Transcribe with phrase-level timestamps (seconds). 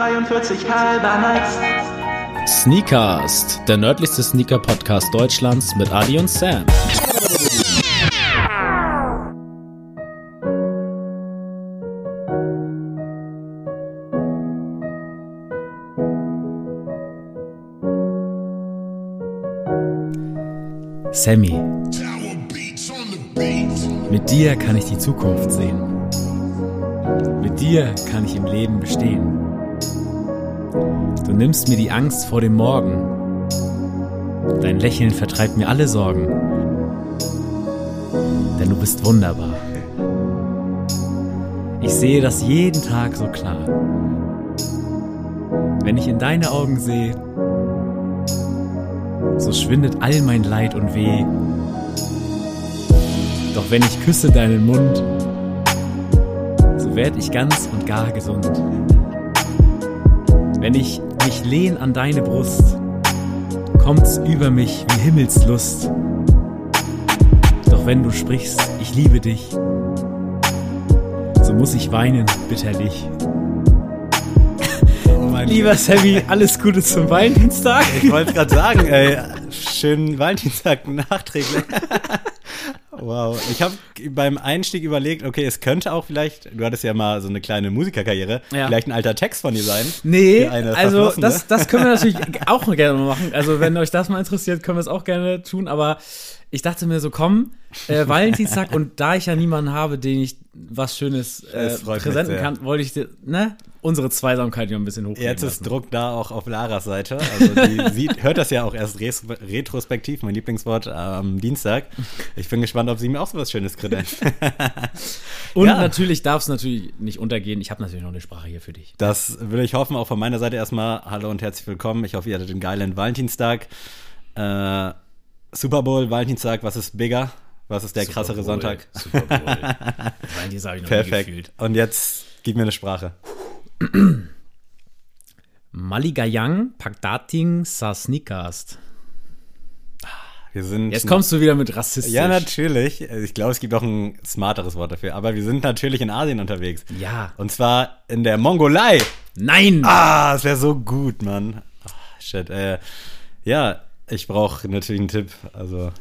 [0.00, 1.58] 43 halber nice.
[2.46, 6.64] Sneakast, der nördlichste Sneaker-Podcast Deutschlands mit Adi und Sam.
[21.12, 21.60] Sammy,
[24.10, 26.08] mit dir kann ich die Zukunft sehen.
[27.42, 29.49] Mit dir kann ich im Leben bestehen.
[31.30, 33.46] Du nimmst mir die Angst vor dem Morgen.
[34.60, 36.26] Dein Lächeln vertreibt mir alle Sorgen.
[38.58, 39.54] Denn du bist wunderbar.
[41.80, 43.64] Ich sehe das jeden Tag so klar.
[45.84, 47.14] Wenn ich in deine Augen sehe,
[49.36, 51.24] so schwindet all mein Leid und Weh.
[53.54, 55.00] Doch wenn ich küsse deinen Mund,
[56.76, 58.50] so werd ich ganz und gar gesund.
[60.58, 62.76] Wenn ich mich lehn an deine Brust,
[63.78, 65.90] kommt's über mich wie Himmelslust.
[67.70, 69.50] Doch wenn du sprichst, ich liebe dich,
[71.42, 73.08] so muss ich weinen bitterlich.
[75.46, 77.84] Lieber Sammy, alles Gute zum Valentinstag.
[78.02, 79.18] Ich wollte gerade sagen, ey,
[79.50, 81.64] schönen Valentinstag nachträglich.
[83.00, 83.40] Wow.
[83.50, 83.74] Ich habe
[84.10, 87.70] beim Einstieg überlegt, okay, es könnte auch vielleicht, du hattest ja mal so eine kleine
[87.70, 88.66] Musikerkarriere, Ja.
[88.66, 89.86] vielleicht ein alter Text von dir sein.
[90.02, 93.30] Nee, also das, das können wir natürlich auch gerne machen.
[93.32, 95.68] Also wenn euch das mal interessiert, können wir es auch gerne tun.
[95.68, 95.98] Aber
[96.50, 97.52] ich dachte mir so, komm,
[97.88, 102.62] äh, Valentinstag und da ich ja niemanden habe, den ich was Schönes äh, präsenten kann,
[102.64, 105.66] wollte ich dir, ne, unsere Zweisamkeit hier ein bisschen hochnehmen Jetzt ist.
[105.66, 107.18] Druck da auch auf Laras Seite.
[107.18, 111.86] Also die sieht, hört das ja auch erst retrospektiv, mein Lieblingswort, am Dienstag.
[112.36, 114.18] Ich bin gespannt, ob sie mir auch so was Schönes kredenzt.
[115.54, 115.78] Und Ja.
[115.78, 117.60] natürlich darf es natürlich nicht untergehen.
[117.60, 118.94] Ich habe natürlich noch eine Sprache hier für dich.
[118.98, 121.02] Das will ich hoffen, auch von meiner Seite erstmal.
[121.04, 122.04] Hallo und herzlich willkommen.
[122.04, 123.66] Ich hoffe, ihr hattet einen geilen Valentinstag.
[124.34, 124.92] Äh,
[125.52, 127.32] Super Bowl, Valentinstag, was ist bigger?
[127.68, 128.88] Was ist der krassere Super Bowl, Sonntag?
[128.92, 129.38] Super Bowl.
[130.36, 131.10] Valentinstag habe ich noch nie gefühlt.
[131.10, 131.52] Perfekt.
[131.58, 133.12] Und jetzt gib mir eine Sprache.
[135.72, 138.78] Maligayang Pagdating sa Sneakast.
[140.52, 140.90] Wir sind.
[140.90, 142.12] Jetzt kommst du wieder mit rassistisch.
[142.12, 143.02] Ja, natürlich.
[143.02, 145.14] Ich glaube, es gibt auch ein smarteres Wort dafür.
[145.14, 146.84] Aber wir sind natürlich in Asien unterwegs.
[146.98, 147.32] Ja.
[147.36, 149.00] Und zwar in der Mongolei.
[149.36, 149.82] Nein!
[149.84, 151.62] Ah, es wäre so gut, Mann.
[151.84, 152.50] Ah, shit.
[152.50, 152.78] Äh,
[153.44, 155.30] ja, ich brauche natürlich einen Tipp.
[155.52, 155.92] Also,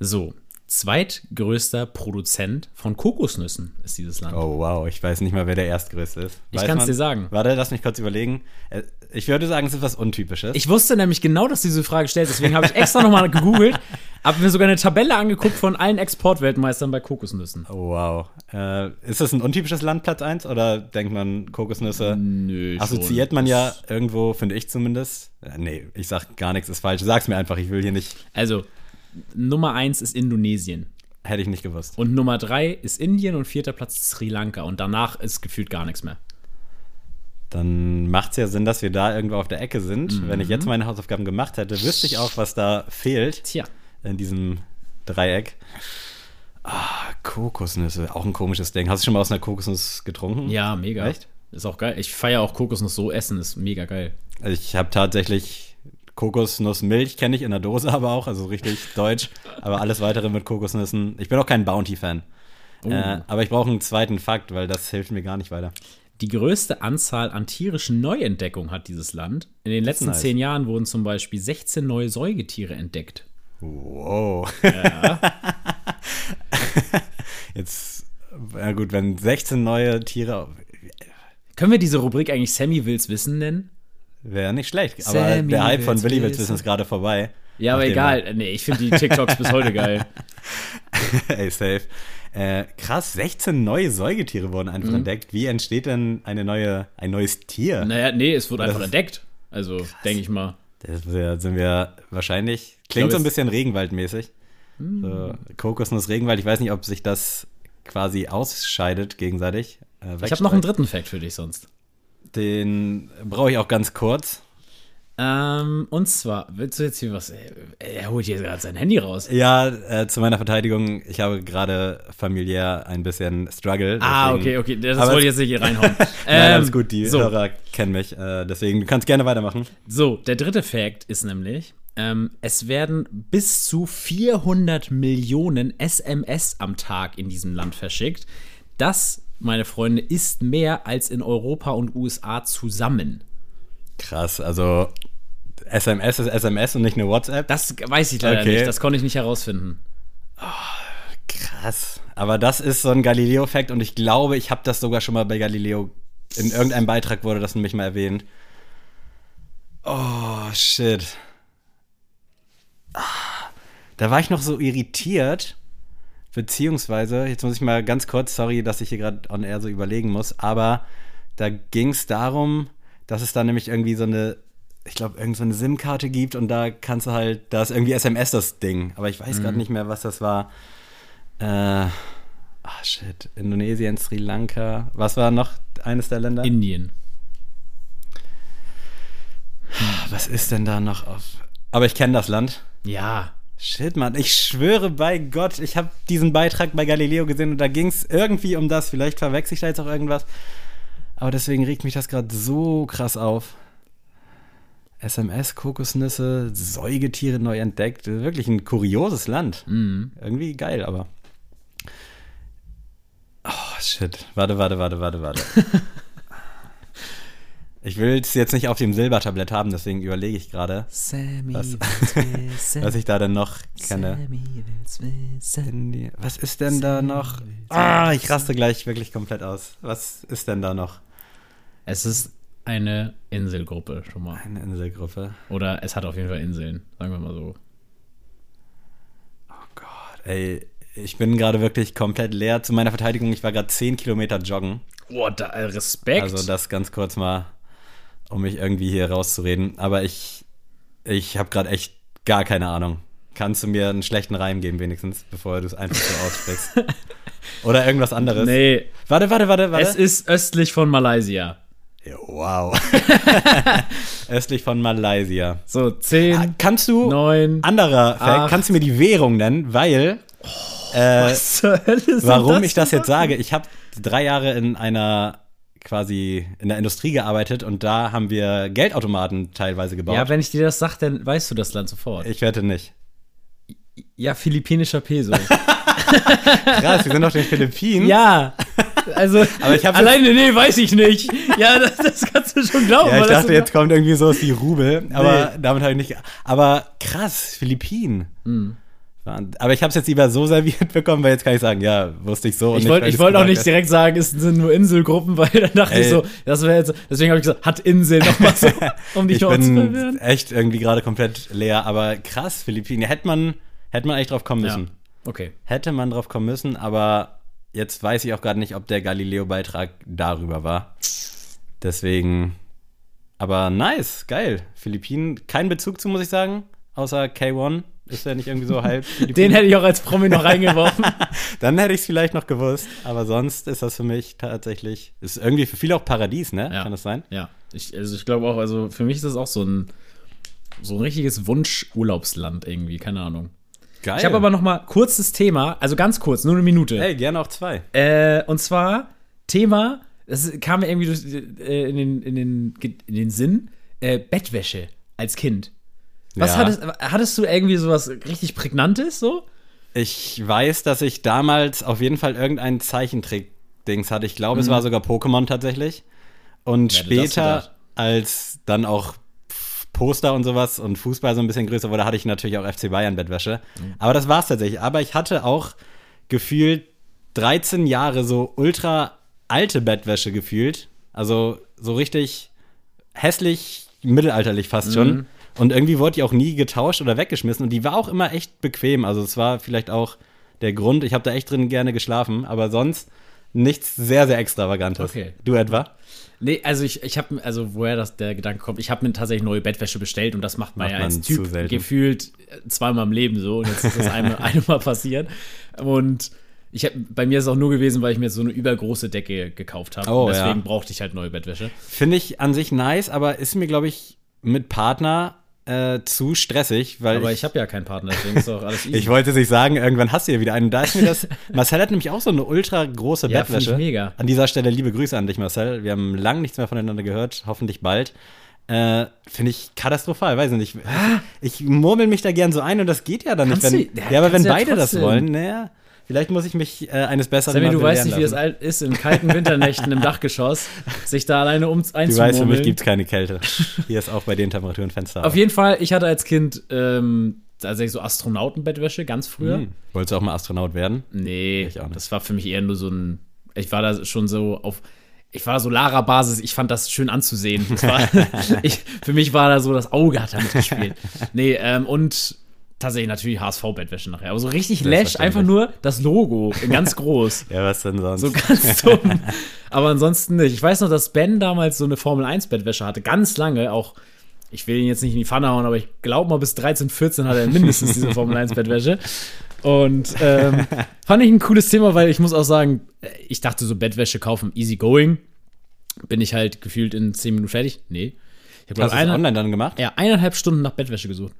[0.00, 0.34] So,
[0.80, 4.34] zweitgrößter Produzent von Kokosnüssen ist dieses Land.
[4.34, 6.40] oh wow, ich weiß nicht mal, wer der Erstgrößte ist.
[6.50, 6.86] Ich Weiß kann's man?
[6.88, 7.26] dir sagen.
[7.30, 8.42] Warte, lass mich kurz überlegen.
[8.70, 8.82] Äh,
[9.12, 10.56] Ich würde sagen, es ist was Untypisches.
[10.56, 13.78] Ich wusste nämlich genau, dass du diese Frage stellst, deswegen habe ich extra nochmal gegoogelt,
[14.24, 17.66] habe mir sogar eine Tabelle angeguckt von allen Exportweltmeistern bei Kokosnüssen.
[17.70, 18.26] Oh, wow.
[18.52, 20.44] Äh, ist das ein untypisches Land, Platz 1?
[20.46, 25.30] Oder denkt man, Kokosnüsse Nö, assoziiert man ja irgendwo, finde ich zumindest?
[25.40, 27.02] Äh, nee, ich sag gar nichts ist falsch.
[27.02, 28.16] Sag's mir einfach, ich will hier nicht.
[28.32, 28.64] Also,
[29.34, 30.86] Nummer eins ist Indonesien.
[31.24, 31.96] Hätte ich nicht gewusst.
[31.96, 34.62] Und Nummer drei ist Indien und vierter Platz ist Sri Lanka.
[34.62, 36.18] Und danach ist gefühlt gar nichts mehr.
[37.48, 40.20] Dann macht es ja Sinn, dass wir da irgendwo auf der Ecke sind.
[40.20, 40.28] Mhm.
[40.28, 43.64] Wenn ich jetzt meine Hausaufgaben gemacht hätte, wüsste ich auch, was da fehlt Tja,
[44.02, 44.58] in diesem
[45.06, 45.56] Dreieck.
[46.62, 48.88] Ah, Kokosnüsse, auch ein komisches Ding.
[48.88, 50.48] Hast du schon mal aus einer Kokosnuss getrunken?
[50.48, 51.06] ja, mega.
[51.06, 51.28] Echt?
[51.52, 51.94] Ist auch geil.
[51.98, 54.14] Ich feiere auch Kokosnuss so essen, ist mega geil.
[54.44, 55.73] Ich habe tatsächlich
[56.14, 59.30] Kokosnussmilch, kenne ich in der Dose aber auch, also richtig deutsch.
[59.60, 61.16] Aber alles weitere mit Kokosnüssen.
[61.18, 62.22] Ich bin auch kein Bounty-Fan.
[62.84, 62.90] Oh.
[62.90, 65.72] Äh, aber ich brauche einen zweiten Fakt, weil das hilft mir gar nicht weiter.
[66.20, 69.48] Die größte Anzahl an tierischen Neuentdeckungen hat dieses Land.
[69.64, 70.20] In den letzten nice.
[70.20, 73.26] zehn Jahren wurden zum Beispiel 16 neue Säugetiere entdeckt.
[73.60, 74.52] Wow.
[77.54, 78.06] Jetzt,
[78.52, 80.48] na gut, wenn 16 neue Tiere,
[81.56, 83.70] Können wir diese Rubrik eigentlich Sammy Wills Wissen nennen?
[84.24, 84.96] Wäre nicht schlecht.
[85.06, 86.54] Aber Sammy der Hype von Willi Wills wissen.
[86.56, 87.30] Ist gerade vorbei.
[87.58, 88.34] Ja, aber egal.
[88.34, 90.04] Nee, ich finde die TikToks bis heute geil.
[91.28, 91.82] Ey, safe.
[92.32, 94.96] Äh, krass, 16 neue Säugetiere wurden einfach Mhm.
[94.96, 95.32] entdeckt.
[95.32, 97.84] Wie entsteht denn eine neue, ein neues Tier?
[97.84, 99.22] Naja, nee, es wurde einfach ist- entdeckt.
[99.52, 100.56] Also, denke ich mal.
[100.80, 104.32] Das sind wir wahrscheinlich, klingt glaube, so ein bisschen Regenwaldmäßig.
[104.78, 105.00] Hm.
[105.02, 107.46] So, Kokosnuss, Regenwald, ich weiß nicht, ob sich das
[107.84, 109.78] quasi ausscheidet gegenseitig.
[110.00, 111.68] Äh, Ich habe noch einen dritten Fact für dich sonst.
[112.36, 114.40] Den brauche ich auch ganz kurz.
[115.16, 117.32] Ähm, und zwar, willst du jetzt hier was?
[117.78, 119.28] Er holt hier gerade sein Handy raus.
[119.30, 123.98] Ja, äh, zu meiner Verteidigung, ich habe gerade familiär ein bisschen Struggle.
[124.00, 124.80] Ah, deswegen- okay, okay.
[124.80, 125.94] Das wollte ich jetzt nicht hier reinhauen.
[125.96, 128.18] Nein, Ähm, alles gut, die so, Hörer kennen mich.
[128.18, 129.66] Äh, deswegen, du kannst gerne weitermachen.
[129.86, 136.76] So, der dritte Fact ist nämlich, ähm, es werden bis zu 400 Millionen SMS am
[136.76, 138.26] Tag in diesem Land verschickt.
[138.78, 143.24] Das meine Freunde, ist mehr als in Europa und USA zusammen.
[143.98, 144.88] Krass, also
[145.66, 147.48] SMS ist SMS und nicht eine WhatsApp.
[147.48, 148.54] Das weiß ich leider Okay.
[148.54, 148.66] nicht.
[148.66, 149.80] Das konnte ich nicht herausfinden.
[151.28, 152.00] Krass.
[152.14, 155.24] Aber das ist so ein Galileo-Fact und ich glaube, ich habe das sogar schon mal
[155.24, 155.90] bei Galileo.
[156.36, 158.24] In irgendeinem Beitrag wurde das nämlich mal erwähnt.
[159.84, 161.16] Oh, shit.
[162.92, 163.02] Ah,
[163.96, 165.56] Da war ich noch so irritiert.
[166.34, 169.68] Beziehungsweise, jetzt muss ich mal ganz kurz, sorry, dass ich hier gerade on air so
[169.68, 170.84] überlegen muss, aber
[171.36, 172.68] da ging es darum,
[173.06, 174.36] dass es da nämlich irgendwie so eine,
[174.84, 177.92] ich glaube, irgend so eine SIM-Karte gibt und da kannst du halt, da ist irgendwie
[177.92, 178.92] SMS das Ding.
[178.96, 180.50] Aber ich weiß gerade nicht mehr, was das war.
[181.38, 181.90] Äh, ah,
[182.82, 183.30] shit.
[183.36, 184.90] Indonesien, Sri Lanka.
[184.92, 185.52] Was war noch
[185.84, 186.44] eines der Länder?
[186.44, 186.92] Indien.
[190.10, 191.22] Was ist denn da noch auf.
[191.70, 192.64] Aber ich kenne das Land.
[192.84, 193.32] Ja.
[193.66, 197.66] Shit, Mann, ich schwöre bei Gott, ich habe diesen Beitrag bei Galileo gesehen und da
[197.66, 198.90] ging es irgendwie um das.
[198.90, 200.26] Vielleicht verwechsel ich da jetzt auch irgendwas.
[201.16, 203.54] Aber deswegen regt mich das gerade so krass auf.
[204.98, 208.06] SMS, Kokosnüsse, Säugetiere neu entdeckt.
[208.06, 209.64] Wirklich ein kurioses Land.
[209.66, 210.12] Mhm.
[210.20, 211.06] Irgendwie geil, aber.
[213.44, 214.26] Oh, shit.
[214.34, 215.42] Warte, warte, warte, warte, warte.
[217.84, 221.76] ich will es jetzt nicht auf dem Silbertablett haben, deswegen überlege ich gerade, Sammy Was-
[222.82, 224.26] was ich da denn noch kenne.
[226.18, 227.40] Was ist denn da noch?
[227.68, 229.76] Ah, ich raste gleich wirklich komplett aus.
[229.82, 231.00] Was ist denn da noch?
[231.84, 232.32] Es ist
[232.64, 234.40] eine Inselgruppe schon mal.
[234.42, 235.34] Eine Inselgruppe.
[235.50, 237.54] Oder es hat auf jeden Fall Inseln, sagen wir mal so.
[239.50, 240.66] Oh Gott, ey.
[240.96, 242.62] Ich bin gerade wirklich komplett leer.
[242.62, 244.80] Zu meiner Verteidigung, ich war gerade 10 Kilometer joggen.
[245.10, 246.22] Boah, da, äh, Respekt.
[246.22, 247.46] Also das ganz kurz mal,
[248.30, 249.78] um mich irgendwie hier rauszureden.
[249.78, 250.44] Aber ich,
[251.04, 251.94] ich habe gerade echt
[252.24, 252.98] gar keine Ahnung.
[253.34, 256.70] Kannst du mir einen schlechten Reim geben wenigstens, bevor du es einfach so aussprichst?
[257.64, 258.46] Oder irgendwas anderes?
[258.46, 259.84] nee, Warte, warte, warte, warte.
[259.86, 261.58] es ist östlich von Malaysia.
[262.04, 262.78] Ja, wow.
[264.28, 265.58] Östlich von Malaysia.
[265.66, 268.50] So, 10, Kannst du, 9, anderer Fact, acht.
[268.50, 269.72] kannst du mir die Währung nennen?
[269.72, 270.18] Weil,
[270.92, 273.66] äh, was zur Hölle warum das ich das jetzt sage, ich habe
[274.00, 275.38] drei Jahre in einer
[275.84, 280.16] quasi in der Industrie gearbeitet und da haben wir Geldautomaten teilweise gebaut.
[280.16, 282.26] Ja, wenn ich dir das sage, dann weißt du das Land sofort.
[282.26, 282.94] ich wette nicht.
[284.16, 285.32] Ja, philippinischer Peso.
[286.64, 288.08] Krass, wir sind auf den Philippinen.
[288.08, 288.54] ja,
[289.14, 291.30] also, Aber ich hab's alleine, nee, weiß ich nicht.
[291.58, 293.10] Ja, das, das kannst du schon glauben.
[293.10, 296.16] Ja, ich dachte, jetzt kommt irgendwie so die Rubel, aber damit habe ich nicht.
[296.44, 298.26] Aber krass, Philippinen.
[298.44, 298.76] Hm.
[299.26, 302.12] Aber ich habe es jetzt lieber so serviert bekommen, weil jetzt kann ich sagen, ja,
[302.22, 302.76] wusste ich so.
[302.76, 305.98] Ich wollte ich wollte auch nicht direkt sagen, es sind nur Inselgruppen, weil dann dachte
[305.98, 306.10] ich Ey.
[306.10, 308.68] so, das wäre jetzt, deswegen habe ich gesagt, hat Insel nochmal so,
[309.14, 310.18] um dich Ich noch zu verwirren.
[310.18, 313.02] echt irgendwie gerade komplett leer, aber krass, Philippinen.
[313.08, 313.54] Hätte man,
[313.90, 314.76] hätte man echt drauf kommen Ja.
[314.76, 314.90] müssen.
[315.24, 315.52] Okay.
[315.64, 317.38] Hätte man drauf kommen müssen, aber
[317.72, 320.96] jetzt weiß ich auch gerade nicht, ob der Galileo-Beitrag darüber war.
[321.82, 322.56] Deswegen,
[323.38, 324.60] aber nice, geil.
[324.74, 327.82] Philippinen, kein Bezug zu, muss ich sagen, außer K1.
[328.06, 331.04] Ist ja nicht irgendwie so halb Den hätte ich auch als Promi noch reingeworfen.
[331.60, 335.38] Dann hätte ich es vielleicht noch gewusst, aber sonst ist das für mich tatsächlich, ist
[335.38, 336.70] irgendwie für viele auch Paradies, ne?
[336.72, 336.82] Ja.
[336.82, 337.22] Kann das sein?
[337.30, 339.86] ja, ich, also ich glaube auch, also für mich ist das auch so ein,
[340.82, 343.50] so ein richtiges Wunsch-Urlaubsland irgendwie, keine Ahnung.
[344.02, 344.18] Geil.
[344.18, 347.02] Ich habe aber noch mal kurzes Thema, also ganz kurz, nur eine Minute.
[347.02, 347.82] Ey, gerne auch zwei.
[347.92, 349.08] Äh, und zwar
[349.46, 352.74] Thema, das kam mir irgendwie durch, äh, in, den, in, den,
[353.06, 355.72] in den Sinn, äh, Bettwäsche als Kind.
[356.34, 356.56] Was Ja.
[356.58, 359.46] hattest, hattest du irgendwie sowas richtig Prägnantes so?
[359.94, 364.26] Ich weiß, dass ich damals auf jeden Fall irgendeinen Zeichentrick-Dings hatte.
[364.26, 366.02] Ich glaube, es war sogar Pokémon tatsächlich.
[366.64, 369.14] Und das später, als dann auch
[369.92, 372.90] Poster und sowas und Fußball so ein bisschen größer wurde, hatte ich natürlich auch FC
[372.90, 373.60] Bayern Bettwäsche.
[374.00, 374.80] Aber das war's tatsächlich.
[374.80, 375.76] Aber ich hatte auch
[376.28, 376.88] gefühlt
[377.34, 379.12] 13 Jahre so ultra
[379.46, 380.88] alte Bettwäsche gefühlt.
[381.12, 382.50] Also so richtig
[383.12, 385.26] hässlich, mittelalterlich fast schon.
[385.58, 387.64] Und irgendwie wurde die auch nie getauscht oder weggeschmissen.
[387.64, 389.04] Und die war auch immer echt bequem.
[389.04, 390.16] Also es war vielleicht auch
[390.60, 391.04] der Grund.
[391.04, 392.44] Ich habe da echt drin gerne geschlafen.
[392.44, 393.08] Aber sonst
[393.52, 395.10] nichts sehr, sehr Extravagantes.
[395.10, 395.32] Okay.
[395.44, 395.90] Du etwa?
[396.40, 399.44] Nee, also ich, ich habe, also woher das der Gedanke kommt, ich habe mir tatsächlich
[399.44, 402.68] neue Bettwäsche bestellt und das macht man Macht ja man als zu Typ gefühlt äh,
[402.68, 405.28] zweimal im Leben so und jetzt ist das einmal, einmal passiert.
[405.78, 406.32] Und
[406.72, 409.08] ich hab, bei mir ist es auch nur gewesen, weil ich mir so eine übergroße
[409.08, 410.10] Decke gekauft habe.
[410.10, 410.62] Oh, deswegen ja.
[410.64, 411.70] brauchte ich halt neue Bettwäsche.
[411.78, 416.98] Finde ich an sich nice, aber ist mir, glaube ich, mit Partner äh, zu stressig,
[417.00, 418.96] weil Aber ich, ich habe ja keinen Partner, deswegen ist doch alles easy.
[418.98, 420.70] ich wollte es nicht sagen, irgendwann hast du ja wieder einen.
[420.70, 421.26] Da ist mir das.
[421.52, 423.76] Marcel hat nämlich auch so eine ultra große Ja, find ich Bettwäsche.
[423.78, 424.12] mega.
[424.18, 425.82] An dieser Stelle liebe Grüße an dich, Marcel.
[425.84, 428.12] Wir haben lang nichts mehr voneinander gehört, hoffentlich bald.
[428.66, 430.76] Äh, Finde ich katastrophal, weiß ich nicht.
[431.42, 433.60] Ich, ich murmel mich da gern so ein und das geht ja dann nicht.
[433.62, 435.70] Kannst Wenn, du- ja, ja, aber wenn du ja beide das wollen, naja,
[436.06, 438.42] Vielleicht muss ich mich äh, eines Besseren Sammy, du weißt nicht, wie es lassen.
[438.42, 440.68] alt ist, in kalten Winternächten im Dachgeschoss,
[441.04, 442.62] sich da alleine um Du weißt, für mich einzumurmeln.
[442.62, 443.40] gibt es keine Kälte.
[443.88, 445.24] Hier ist auch bei den Temperaturen Fenster.
[445.24, 449.56] Auf jeden Fall, ich hatte als Kind ähm, tatsächlich so Astronautenbettwäsche, ganz früher.
[449.56, 449.68] Hm.
[449.92, 451.04] Wolltest du auch mal Astronaut werden?
[451.10, 453.20] Nee, das war für mich eher nur so ein.
[453.54, 454.82] Ich war da schon so auf.
[455.30, 457.66] Ich war so Lara-Basis, ich fand das schön anzusehen.
[457.68, 458.08] Das war,
[458.62, 460.94] ich, für mich war da so, das Auge hat damit gespielt.
[461.32, 462.36] Nee, ähm, und
[462.78, 464.30] tatsächlich natürlich HSV-Bettwäsche nachher.
[464.30, 467.46] Aber so richtig lash, einfach nur das Logo, ganz groß.
[467.50, 468.20] Ja, was denn sonst?
[468.20, 469.20] So ganz dumm.
[469.70, 470.52] Aber ansonsten nicht.
[470.52, 473.94] Ich weiß noch, dass Ben damals so eine Formel-1-Bettwäsche hatte, ganz lange, auch.
[474.50, 476.88] Ich will ihn jetzt nicht in die Pfanne hauen, aber ich glaube mal bis 13,
[476.88, 478.98] 14 hat er mindestens diese Formel-1-Bettwäsche.
[479.62, 480.66] Und ähm,
[481.04, 482.82] fand ich ein cooles Thema, weil ich muss auch sagen,
[483.26, 485.18] ich dachte so Bettwäsche kaufen, easy going.
[486.06, 487.80] Bin ich halt gefühlt in 10 Minuten fertig?
[487.88, 488.14] Nee.
[488.66, 489.78] Ich habe eine, online dann gemacht?
[489.78, 491.32] ja, eineinhalb Stunden nach Bettwäsche gesucht.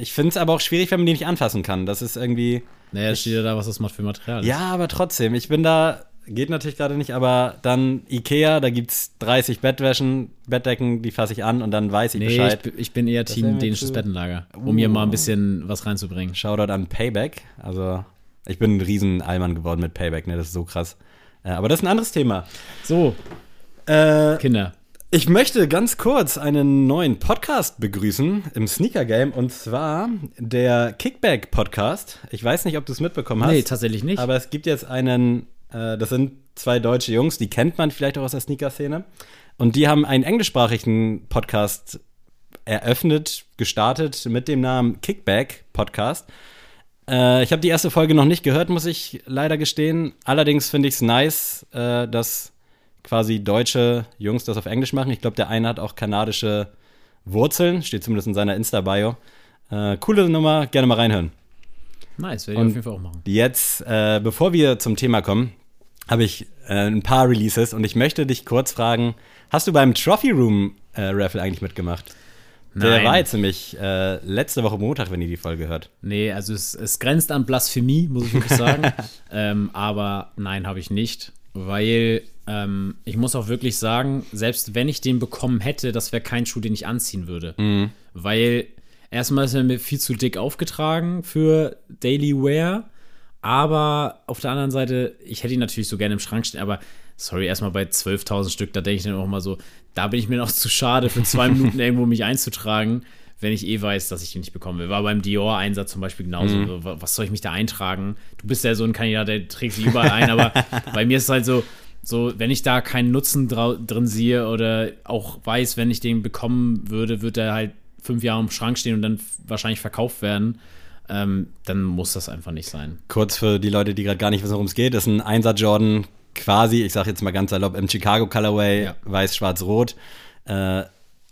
[0.00, 1.84] Ich finde es aber auch schwierig, wenn man die nicht anfassen kann.
[1.86, 2.62] Das ist irgendwie.
[2.92, 4.40] Naja, steht ja da, was das macht für Material.
[4.40, 4.46] ist.
[4.46, 5.34] Ja, aber trotzdem.
[5.34, 6.04] Ich bin da.
[6.26, 11.32] Geht natürlich gerade nicht, aber dann Ikea, da gibt es 30 Bettwäschen, Bettdecken, die fasse
[11.32, 12.54] ich an und dann weiß ich Nee, Bescheid.
[12.66, 16.34] ich, bin- ich bin eher Team dänisches Bettenlager, um hier mal ein bisschen was reinzubringen.
[16.36, 17.42] Shoutout an Payback.
[17.60, 18.04] Also,
[18.46, 20.36] ich bin ein riesen Allmann geworden mit Payback, ne?
[20.36, 20.96] Das ist so krass.
[21.42, 22.44] Äh, aber das ist ein anderes Thema.
[22.84, 23.14] So,
[23.86, 24.72] Äh, Kinder.
[25.12, 31.50] Ich möchte ganz kurz einen neuen Podcast begrüßen im Sneaker Game und zwar der Kickback
[31.50, 32.20] Podcast.
[32.30, 33.50] Ich weiß nicht, ob du es mitbekommen hast.
[33.50, 34.20] Nee, tatsächlich nicht.
[34.20, 38.18] Aber es gibt jetzt einen, äh, das sind zwei deutsche Jungs, die kennt man vielleicht
[38.18, 39.04] auch aus der Sneaker-Szene.
[39.58, 41.98] Und die haben einen englischsprachigen Podcast
[42.64, 46.28] eröffnet, gestartet mit dem Namen Kickback Podcast.
[47.08, 50.14] Äh, ich habe die erste Folge noch nicht gehört, muss ich leider gestehen.
[50.24, 52.52] Allerdings finde ich es nice, äh, dass
[53.02, 55.10] quasi deutsche Jungs das auf Englisch machen.
[55.10, 56.68] Ich glaube, der eine hat auch kanadische
[57.24, 59.16] Wurzeln, steht zumindest in seiner Insta-Bio.
[59.70, 61.32] Äh, coole Nummer, gerne mal reinhören.
[62.16, 63.22] nice, werde ich auf jeden Fall auch machen.
[63.26, 65.52] Jetzt, äh, bevor wir zum Thema kommen,
[66.08, 69.14] habe ich äh, ein paar Releases und ich möchte dich kurz fragen:
[69.50, 72.04] Hast du beim Trophy Room äh, Raffle eigentlich mitgemacht?
[72.74, 73.04] Der Nein.
[73.04, 75.90] war jetzt nämlich äh, letzte Woche Montag, wenn ihr die Folge hört.
[76.02, 78.92] Nee, also es, es grenzt an Blasphemie, muss ich wirklich sagen.
[79.32, 81.32] ähm, aber nein, habe ich nicht.
[81.52, 86.22] Weil ähm, ich muss auch wirklich sagen, selbst wenn ich den bekommen hätte, das wäre
[86.22, 87.54] kein Schuh, den ich anziehen würde.
[88.14, 88.66] Weil
[89.10, 92.88] erstmal ist er mir viel zu dick aufgetragen für Daily Wear.
[93.42, 96.78] Aber auf der anderen Seite, ich hätte ihn natürlich so gerne im Schrank stehen, aber
[97.16, 99.56] sorry, erstmal bei 12.000 Stück, da denke ich dann auch mal so,
[99.94, 103.02] da bin ich mir noch zu schade, für zwei Minuten irgendwo mich einzutragen,
[103.40, 104.90] wenn ich eh weiß, dass ich den nicht bekommen will.
[104.90, 106.66] War beim Dior-Einsatz zum Beispiel genauso.
[106.66, 108.16] So, wa- was soll ich mich da eintragen?
[108.36, 110.52] Du bist ja so ein Kandidat, der trägt sich überall ein, aber
[110.94, 111.64] bei mir ist es halt so,
[112.02, 116.90] so, wenn ich da keinen Nutzen drin sehe oder auch weiß, wenn ich den bekommen
[116.90, 120.58] würde, wird er halt fünf Jahre im Schrank stehen und dann wahrscheinlich verkauft werden,
[121.08, 122.98] ähm, dann muss das einfach nicht sein.
[123.08, 125.60] Kurz für die Leute, die gerade gar nicht wissen, worum es geht, ist ein Einsatz
[125.60, 128.96] Jordan quasi, ich sage jetzt mal ganz salopp, im Chicago Colorway, Ja.
[129.04, 129.96] weiß, schwarz, rot.
[130.46, 130.84] Äh,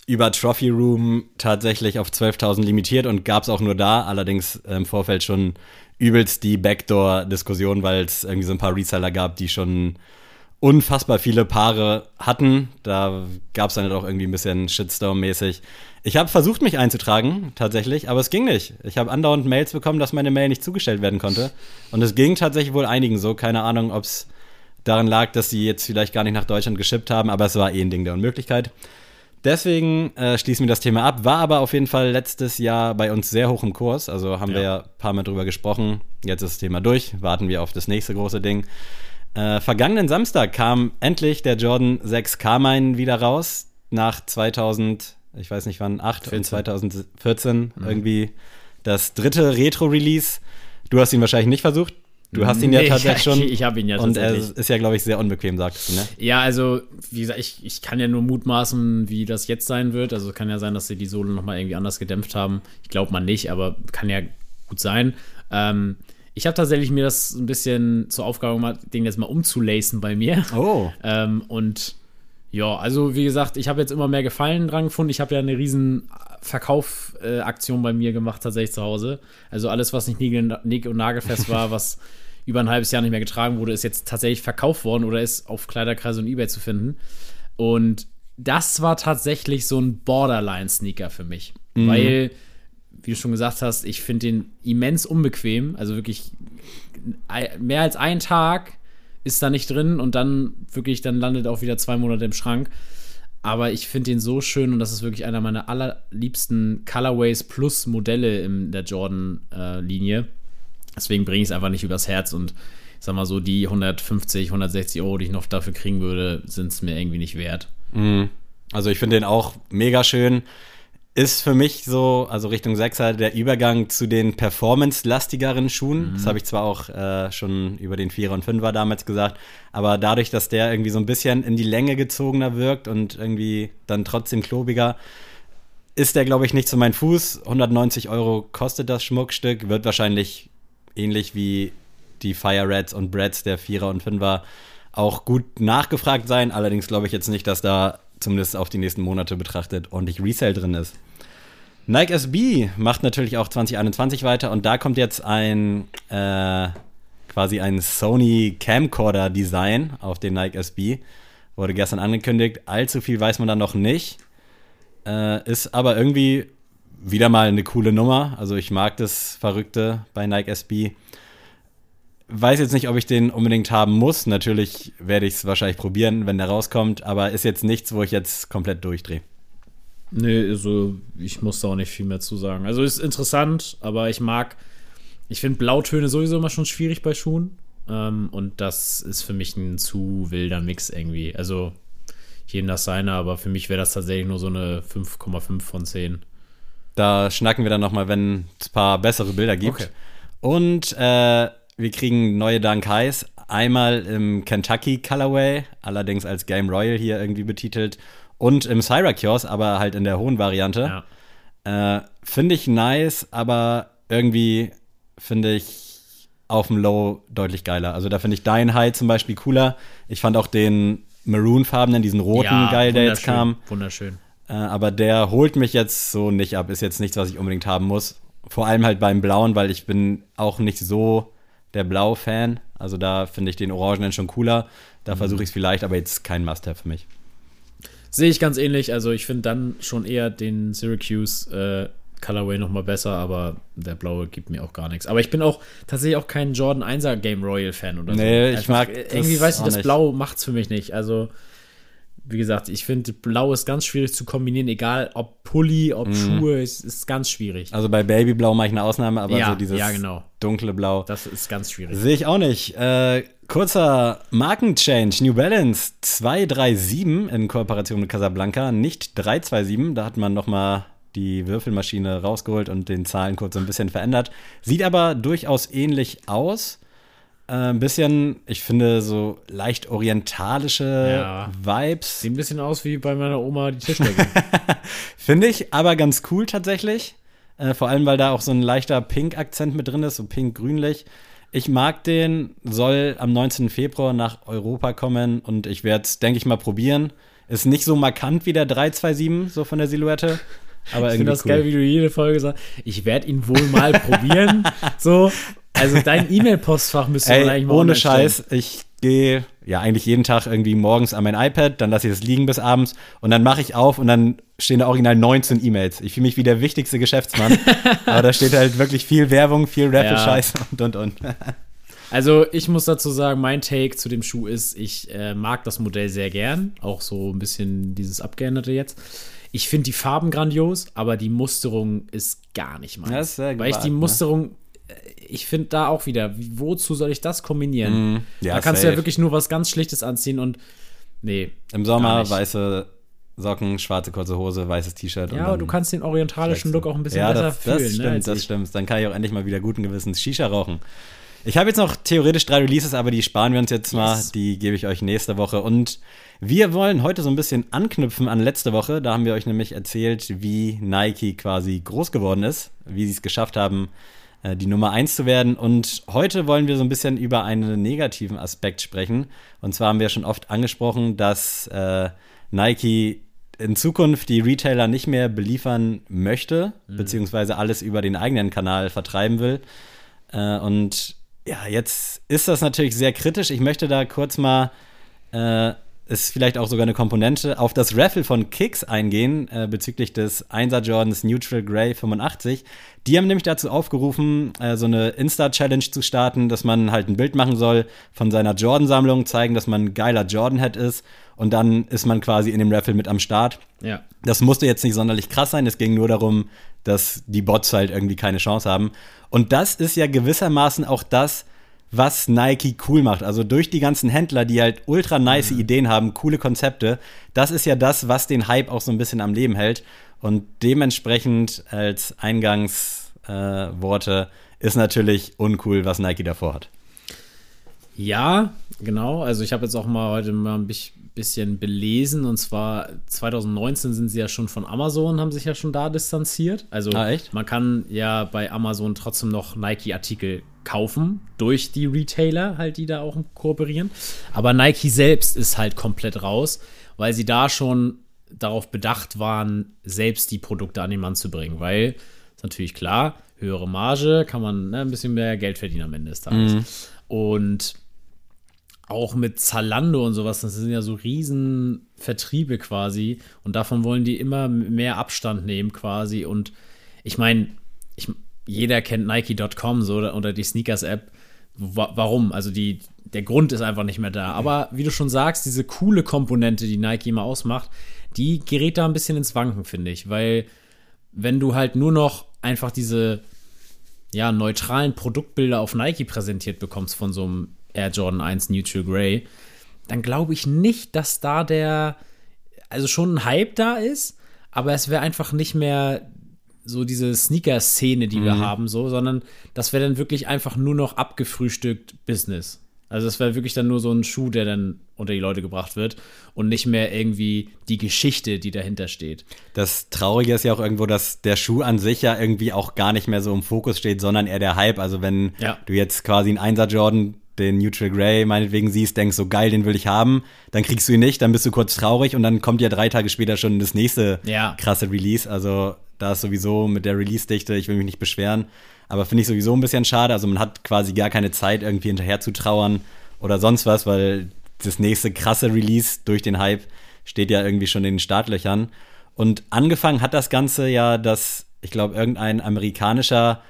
[0.07, 4.87] über Trophy Room tatsächlich auf 12.000 limitiert und gab es auch nur da, allerdings im
[4.87, 5.55] Vorfeld schon
[5.99, 9.97] übelst die Backdoor-Diskussion, weil es irgendwie so ein paar Reseller gab, die schon
[10.61, 12.69] unfassbar viele Paare hatten.
[12.83, 13.25] Da
[13.55, 15.63] gab es dann halt auch irgendwie ein bisschen Shitstorm-mäßig.
[16.03, 18.75] Ich habe versucht, mich einzutragen, tatsächlich, aber es ging nicht.
[18.83, 21.51] Ich habe andauernd Mails bekommen, dass meine Mail nicht zugestellt werden konnte.
[21.91, 23.35] Und es ging tatsächlich wohl einigen so.
[23.35, 24.27] Keine Ahnung, ob es
[24.85, 27.73] daran lag, dass sie jetzt vielleicht gar nicht nach Deutschland geschippt haben, aber es war
[27.73, 28.71] eh ein Ding der Unmöglichkeit.
[29.45, 31.25] Deswegen äh, schließen wir das Thema ab.
[31.25, 34.09] War aber auf jeden Fall letztes Jahr bei uns sehr hoch im Kurs.
[34.09, 36.01] Also haben wir ja ein paar Mal drüber gesprochen.
[36.25, 37.15] Jetzt ist das Thema durch.
[37.21, 38.67] Warten wir auf das nächste große Ding.
[39.35, 43.67] Äh, vergangenen Samstag kam endlich der Jordan 6 Carmine wieder raus.
[43.91, 48.33] Nach 2000, ich weiß nicht wann, 8 und 2014 irgendwie
[48.83, 50.41] das dritte Retro-Release.
[50.91, 51.95] Du hast ihn wahrscheinlich nicht versucht.
[52.33, 53.41] Du hast ihn ja Nee, tatsächlich schon.
[53.43, 56.07] ich hab ihn ja Und er ist ja, glaube ich, sehr unbequem, sagst du, ne?
[56.19, 60.13] Ja, also, wie gesagt, ich, ich kann ja nur mutmaßen, wie das jetzt sein wird.
[60.13, 62.61] Also kann ja sein, dass sie die Sohle nochmal irgendwie anders gedämpft haben.
[62.83, 64.21] Ich glaube mal nicht, aber kann ja
[64.69, 65.15] gut sein.
[65.51, 65.97] Ähm,
[66.39, 70.15] ich habe tatsächlich mir das ein bisschen zur Aufgabe gemacht, den jetzt mal umzulacen bei
[70.15, 70.47] mir.
[70.57, 70.91] Oh.
[71.03, 71.97] Ähm, und
[72.53, 75.11] ja, also wie gesagt, ich habe jetzt immer mehr Gefallen dran gefunden.
[75.11, 76.09] Ich habe ja eine riesen
[76.41, 79.19] Verkaufaktion bei mir gemacht, tatsächlich zu Hause.
[79.51, 81.99] Also alles, was nicht Nägel und Nagelfest war, was
[82.47, 85.49] über ein halbes Jahr nicht mehr getragen wurde, ist jetzt tatsächlich verkauft worden oder ist
[85.49, 86.99] auf Kleiderkreise und Ebay zu finden.
[87.57, 91.53] Und das war tatsächlich so ein Borderline-Sneaker für mich.
[91.75, 92.31] Weil,
[93.03, 95.77] wie du schon gesagt hast, ich finde den immens unbequem.
[95.77, 96.33] Also wirklich
[97.59, 98.73] mehr als ein Tag
[99.25, 102.71] ist da nicht drin und dann wirklich, dann landet auch wieder zwei Monate im Schrank.
[103.43, 107.87] Aber ich finde den so schön und das ist wirklich einer meiner allerliebsten Colorways plus
[107.87, 110.27] Modelle in der Jordan-Linie.
[110.97, 112.53] Deswegen bringe ich es einfach nicht übers Herz und
[112.99, 116.73] ich sag mal so, die 150, 160 Euro, die ich noch dafür kriegen würde, sind
[116.73, 117.69] es mir irgendwie nicht wert.
[117.93, 118.29] Mhm.
[118.73, 120.43] Also ich finde den auch mega schön.
[121.19, 126.11] Ist für mich so, also Richtung Sechser, der Übergang zu den performance-lastigeren Schuhen.
[126.11, 126.15] Mhm.
[126.15, 129.37] Das habe ich zwar auch äh, schon über den Vierer und Fünfer damals gesagt,
[129.73, 133.71] aber dadurch, dass der irgendwie so ein bisschen in die Länge gezogener wirkt und irgendwie
[133.89, 134.95] dann trotzdem klobiger,
[135.97, 137.43] ist der, glaube ich, nicht zu meinem Fuß.
[137.43, 140.51] 190 Euro kostet das Schmuckstück, wird wahrscheinlich
[140.95, 141.73] ähnlich wie
[142.23, 144.45] die Fire Reds und Brads der Vierer und Fünfer
[144.93, 146.53] auch gut nachgefragt sein.
[146.53, 150.53] Allerdings glaube ich jetzt nicht, dass da zumindest auf die nächsten Monate betrachtet ordentlich Resale
[150.55, 150.95] drin ist.
[151.91, 156.69] Nike SB macht natürlich auch 2021 weiter und da kommt jetzt ein äh,
[157.29, 160.99] quasi ein Sony Camcorder Design auf den Nike SB.
[161.57, 162.61] Wurde gestern angekündigt.
[162.67, 164.19] Allzu viel weiß man da noch nicht.
[165.07, 166.51] Äh, ist aber irgendwie
[167.01, 168.37] wieder mal eine coole Nummer.
[168.39, 170.91] Also ich mag das Verrückte bei Nike SB.
[172.29, 174.27] Weiß jetzt nicht, ob ich den unbedingt haben muss.
[174.27, 178.11] Natürlich werde ich es wahrscheinlich probieren, wenn der rauskommt, aber ist jetzt nichts, wo ich
[178.11, 179.23] jetzt komplett durchdrehe.
[180.11, 182.67] Nee, also ich muss da auch nicht viel mehr zu sagen.
[182.67, 184.57] Also ist interessant, aber ich mag,
[185.29, 187.59] ich finde Blautöne sowieso immer schon schwierig bei Schuhen.
[187.89, 191.35] Ähm, und das ist für mich ein zu wilder Mix irgendwie.
[191.37, 191.73] Also
[192.47, 196.23] jedem das seine, aber für mich wäre das tatsächlich nur so eine 5,5 von 10.
[196.95, 199.75] Da schnacken wir dann nochmal, wenn es ein paar bessere Bilder gibt.
[199.75, 199.89] Okay.
[200.41, 203.27] Und äh, wir kriegen neue Dunk Highs.
[203.47, 207.99] Einmal im Kentucky Colorway, allerdings als Game Royal hier irgendwie betitelt.
[208.39, 211.03] Und im Syracuse, aber halt in der hohen Variante.
[211.65, 211.97] Ja.
[211.99, 214.71] Äh, finde ich nice, aber irgendwie
[215.19, 217.95] finde ich auf dem Low deutlich geiler.
[217.95, 219.77] Also da finde ich Dein High zum Beispiel cooler.
[220.09, 223.57] Ich fand auch den Maroon-farbenen, diesen roten ja, geil, der jetzt kam.
[223.69, 224.19] Wunderschön.
[224.49, 226.71] Äh, aber der holt mich jetzt so nicht ab.
[226.71, 228.21] Ist jetzt nichts, was ich unbedingt haben muss.
[228.47, 231.35] Vor allem halt beim Blauen, weil ich bin auch nicht so
[231.75, 232.61] der Blau-Fan.
[232.79, 234.69] Also da finde ich den Orangenen schon cooler.
[235.05, 235.19] Da mhm.
[235.19, 237.07] versuche ich es vielleicht, aber jetzt kein Must-Have für mich.
[238.11, 238.93] Sehe ich ganz ähnlich.
[238.93, 241.89] Also ich finde dann schon eher den Syracuse äh,
[242.21, 245.07] Colorway noch mal besser, aber der blaue gibt mir auch gar nichts.
[245.07, 248.21] Aber ich bin auch tatsächlich auch kein Jordan 1er Game Royal Fan oder so.
[248.21, 249.85] Nee, ich Einfach, mag irgendwie weiß ich, das nicht.
[249.85, 250.95] Blau macht's für mich nicht.
[250.95, 251.29] Also
[252.31, 256.15] wie gesagt, ich finde, Blau ist ganz schwierig zu kombinieren, egal ob Pulli, ob mm.
[256.15, 257.73] Schuhe, es ist ganz schwierig.
[257.73, 260.23] Also bei Babyblau mache ich eine Ausnahme, aber ja, so dieses ja, genau.
[260.39, 261.05] dunkle Blau.
[261.05, 261.97] Das ist ganz schwierig.
[261.97, 262.77] Sehe ich auch nicht.
[262.77, 265.15] Äh, kurzer Markenchange.
[265.23, 269.95] New Balance 237 in Kooperation mit Casablanca, nicht 327.
[269.95, 270.85] Da hat man nochmal
[271.17, 274.31] die Würfelmaschine rausgeholt und den Zahlencode so ein bisschen verändert.
[274.61, 276.79] Sieht aber durchaus ähnlich aus.
[277.49, 281.51] Äh, ein bisschen, ich finde, so leicht orientalische ja.
[281.63, 282.21] Vibes.
[282.21, 284.27] Sieht ein bisschen aus wie bei meiner Oma die Tischdecke.
[285.17, 287.15] finde ich aber ganz cool tatsächlich.
[287.57, 291.07] Äh, vor allem, weil da auch so ein leichter Pink-Akzent mit drin ist, so pink-grünlich.
[291.51, 293.71] Ich mag den, soll am 19.
[293.71, 297.15] Februar nach Europa kommen und ich werde es, denke ich mal, probieren.
[297.49, 300.39] Ist nicht so markant wie der 327, so von der Silhouette.
[300.93, 301.49] Aber ich finde das cool.
[301.49, 304.65] geil, wie du jede Folge sagst, ich werde ihn wohl mal probieren.
[304.99, 305.31] So,
[305.73, 310.47] also dein E-Mail-Postfach müsste man eigentlich mal Ohne Scheiß, ich gehe ja eigentlich jeden Tag
[310.47, 313.61] irgendwie morgens an mein iPad, dann lasse ich es liegen bis abends und dann mache
[313.61, 316.01] ich auf und dann stehen da original 19 E-Mails.
[316.01, 317.59] Ich fühle mich wie der wichtigste Geschäftsmann,
[318.07, 320.67] aber da steht halt wirklich viel Werbung, viel Raffle-Scheiß ja.
[320.71, 321.15] und und und.
[322.11, 325.79] Also ich muss dazu sagen, mein Take zu dem Schuh ist, ich äh, mag das
[325.79, 328.99] Modell sehr gern, auch so ein bisschen dieses abgeänderte jetzt.
[329.53, 333.13] Ich finde die Farben grandios, aber die Musterung ist gar nicht meins.
[333.13, 333.97] Das ist sehr weil ich die ne?
[333.97, 334.51] Musterung ne?
[335.17, 338.15] Ich finde da auch wieder, wozu soll ich das kombinieren?
[338.15, 338.89] Mm, ja, da kannst safe.
[338.89, 340.59] du ja wirklich nur was ganz Schlichtes anziehen und
[341.23, 341.51] nee.
[341.73, 342.87] Im Sommer weiße
[343.37, 345.33] Socken, schwarze kurze Hose, weißes T-Shirt.
[345.33, 347.77] Ja, aber du kannst den orientalischen Look auch ein bisschen ja, besser das, fühlen.
[347.77, 348.75] Das ne, stimmt, ne, das stimmt.
[348.75, 350.81] Dann kann ich auch endlich mal wieder guten Gewissens Shisha rauchen.
[351.45, 354.17] Ich habe jetzt noch theoretisch drei Releases, aber die sparen wir uns jetzt mal.
[354.17, 354.33] Yes.
[354.33, 355.63] Die gebe ich euch nächste Woche.
[355.63, 356.01] Und
[356.41, 359.01] wir wollen heute so ein bisschen anknüpfen an letzte Woche.
[359.01, 363.23] Da haben wir euch nämlich erzählt, wie Nike quasi groß geworden ist, wie sie es
[363.23, 363.89] geschafft haben,
[364.45, 365.57] die Nummer eins zu werden.
[365.57, 369.27] Und heute wollen wir so ein bisschen über einen negativen Aspekt sprechen.
[369.61, 372.11] Und zwar haben wir schon oft angesprochen, dass äh,
[372.51, 373.23] Nike
[373.59, 376.97] in Zukunft die Retailer nicht mehr beliefern möchte, mhm.
[376.97, 379.61] beziehungsweise alles über den eigenen Kanal vertreiben will.
[380.33, 383.51] Äh, und ja, jetzt ist das natürlich sehr kritisch.
[383.51, 384.71] Ich möchte da kurz mal
[385.33, 385.73] äh,
[386.09, 390.49] ist vielleicht auch sogar eine Komponente, auf das Raffle von Kicks eingehen, äh, bezüglich des
[390.51, 392.65] 1er Jordans Neutral Grey 85.
[393.07, 397.17] Die haben nämlich dazu aufgerufen, äh, so eine Insta-Challenge zu starten, dass man halt ein
[397.17, 401.05] Bild machen soll von seiner Jordan-Sammlung, zeigen, dass man ein geiler Jordan-Head ist
[401.37, 403.61] und dann ist man quasi in dem Raffle mit am Start.
[403.83, 404.01] Ja.
[404.23, 406.49] Das musste jetzt nicht sonderlich krass sein, es ging nur darum,
[406.85, 408.93] dass die Bots halt irgendwie keine Chance haben.
[409.29, 411.45] Und das ist ja gewissermaßen auch das,
[411.91, 413.23] was Nike cool macht.
[413.23, 415.61] Also durch die ganzen Händler, die halt ultra nice mhm.
[415.61, 416.99] Ideen haben, coole Konzepte.
[417.35, 419.85] Das ist ja das, was den Hype auch so ein bisschen am Leben hält.
[420.21, 424.29] Und dementsprechend als Eingangsworte
[424.61, 426.69] äh, ist natürlich uncool, was Nike davor hat.
[427.97, 429.23] Ja, genau.
[429.23, 434.09] Also ich habe jetzt auch mal heute mal ein bisschen belesen und zwar 2019 sind
[434.09, 436.67] sie ja schon von Amazon, haben sich ja schon da distanziert.
[436.71, 442.77] Also ah, man kann ja bei Amazon trotzdem noch Nike-Artikel kaufen durch die Retailer halt,
[442.77, 443.91] die da auch kooperieren.
[444.35, 446.61] Aber Nike selbst ist halt komplett raus,
[446.99, 448.01] weil sie da schon
[448.31, 451.95] darauf bedacht waren, selbst die Produkte an den Mann zu bringen, weil
[452.37, 456.11] ist natürlich klar, höhere Marge, kann man ne, ein bisschen mehr Geld verdienen am Ende
[456.11, 456.53] des Tages.
[456.53, 456.65] Mhm.
[457.09, 457.75] Und
[458.89, 464.05] auch mit Zalando und sowas, das sind ja so riesen Vertriebe quasi und davon wollen
[464.05, 466.53] die immer mehr Abstand nehmen quasi und
[467.05, 467.49] ich meine,
[467.97, 468.09] ich,
[468.49, 471.13] jeder kennt Nike.com so oder die Sneakers-App.
[471.55, 472.33] Warum?
[472.33, 474.33] Also die, der Grund ist einfach nicht mehr da.
[474.33, 477.69] Aber wie du schon sagst, diese coole Komponente, die Nike immer ausmacht,
[478.17, 480.09] die gerät da ein bisschen ins Wanken, finde ich.
[480.09, 480.47] Weil
[481.13, 483.23] wenn du halt nur noch einfach diese
[484.15, 489.27] ja, neutralen Produktbilder auf Nike präsentiert bekommst von so einem Air Jordan 1 Neutral Grey,
[489.89, 491.97] dann glaube ich nicht, dass da der,
[492.71, 494.17] also schon ein Hype da ist,
[494.51, 496.11] aber es wäre einfach nicht mehr
[496.69, 498.25] so diese Sneaker-Szene, die mhm.
[498.25, 499.23] wir haben, so, sondern
[499.55, 502.61] das wäre dann wirklich einfach nur noch abgefrühstückt Business.
[502.91, 505.77] Also es wäre wirklich dann nur so ein Schuh, der dann unter die Leute gebracht
[505.77, 505.97] wird
[506.35, 509.25] und nicht mehr irgendwie die Geschichte, die dahinter steht.
[509.53, 512.93] Das Traurige ist ja auch irgendwo, dass der Schuh an sich ja irgendwie auch gar
[512.93, 514.79] nicht mehr so im Fokus steht, sondern eher der Hype.
[514.79, 515.59] Also wenn ja.
[515.67, 519.65] du jetzt quasi einen Einser Jordan den Neutral Grey meinetwegen siehst, denkst so geil, den
[519.65, 522.41] will ich haben, dann kriegst du ihn nicht, dann bist du kurz traurig und dann
[522.41, 524.57] kommt ja drei Tage später schon das nächste ja.
[524.59, 525.31] krasse Release.
[525.31, 528.47] Also da ist sowieso mit der Release-Dichte, ich will mich nicht beschweren,
[528.89, 530.15] aber finde ich sowieso ein bisschen schade.
[530.15, 532.81] Also man hat quasi gar keine Zeit, irgendwie hinterher zu trauern
[533.21, 534.31] oder sonst was, weil
[534.63, 536.63] das nächste krasse Release durch den Hype
[537.05, 538.71] steht ja irgendwie schon in den Startlöchern.
[539.15, 543.43] Und angefangen hat das Ganze ja, dass ich glaube, irgendein amerikanischer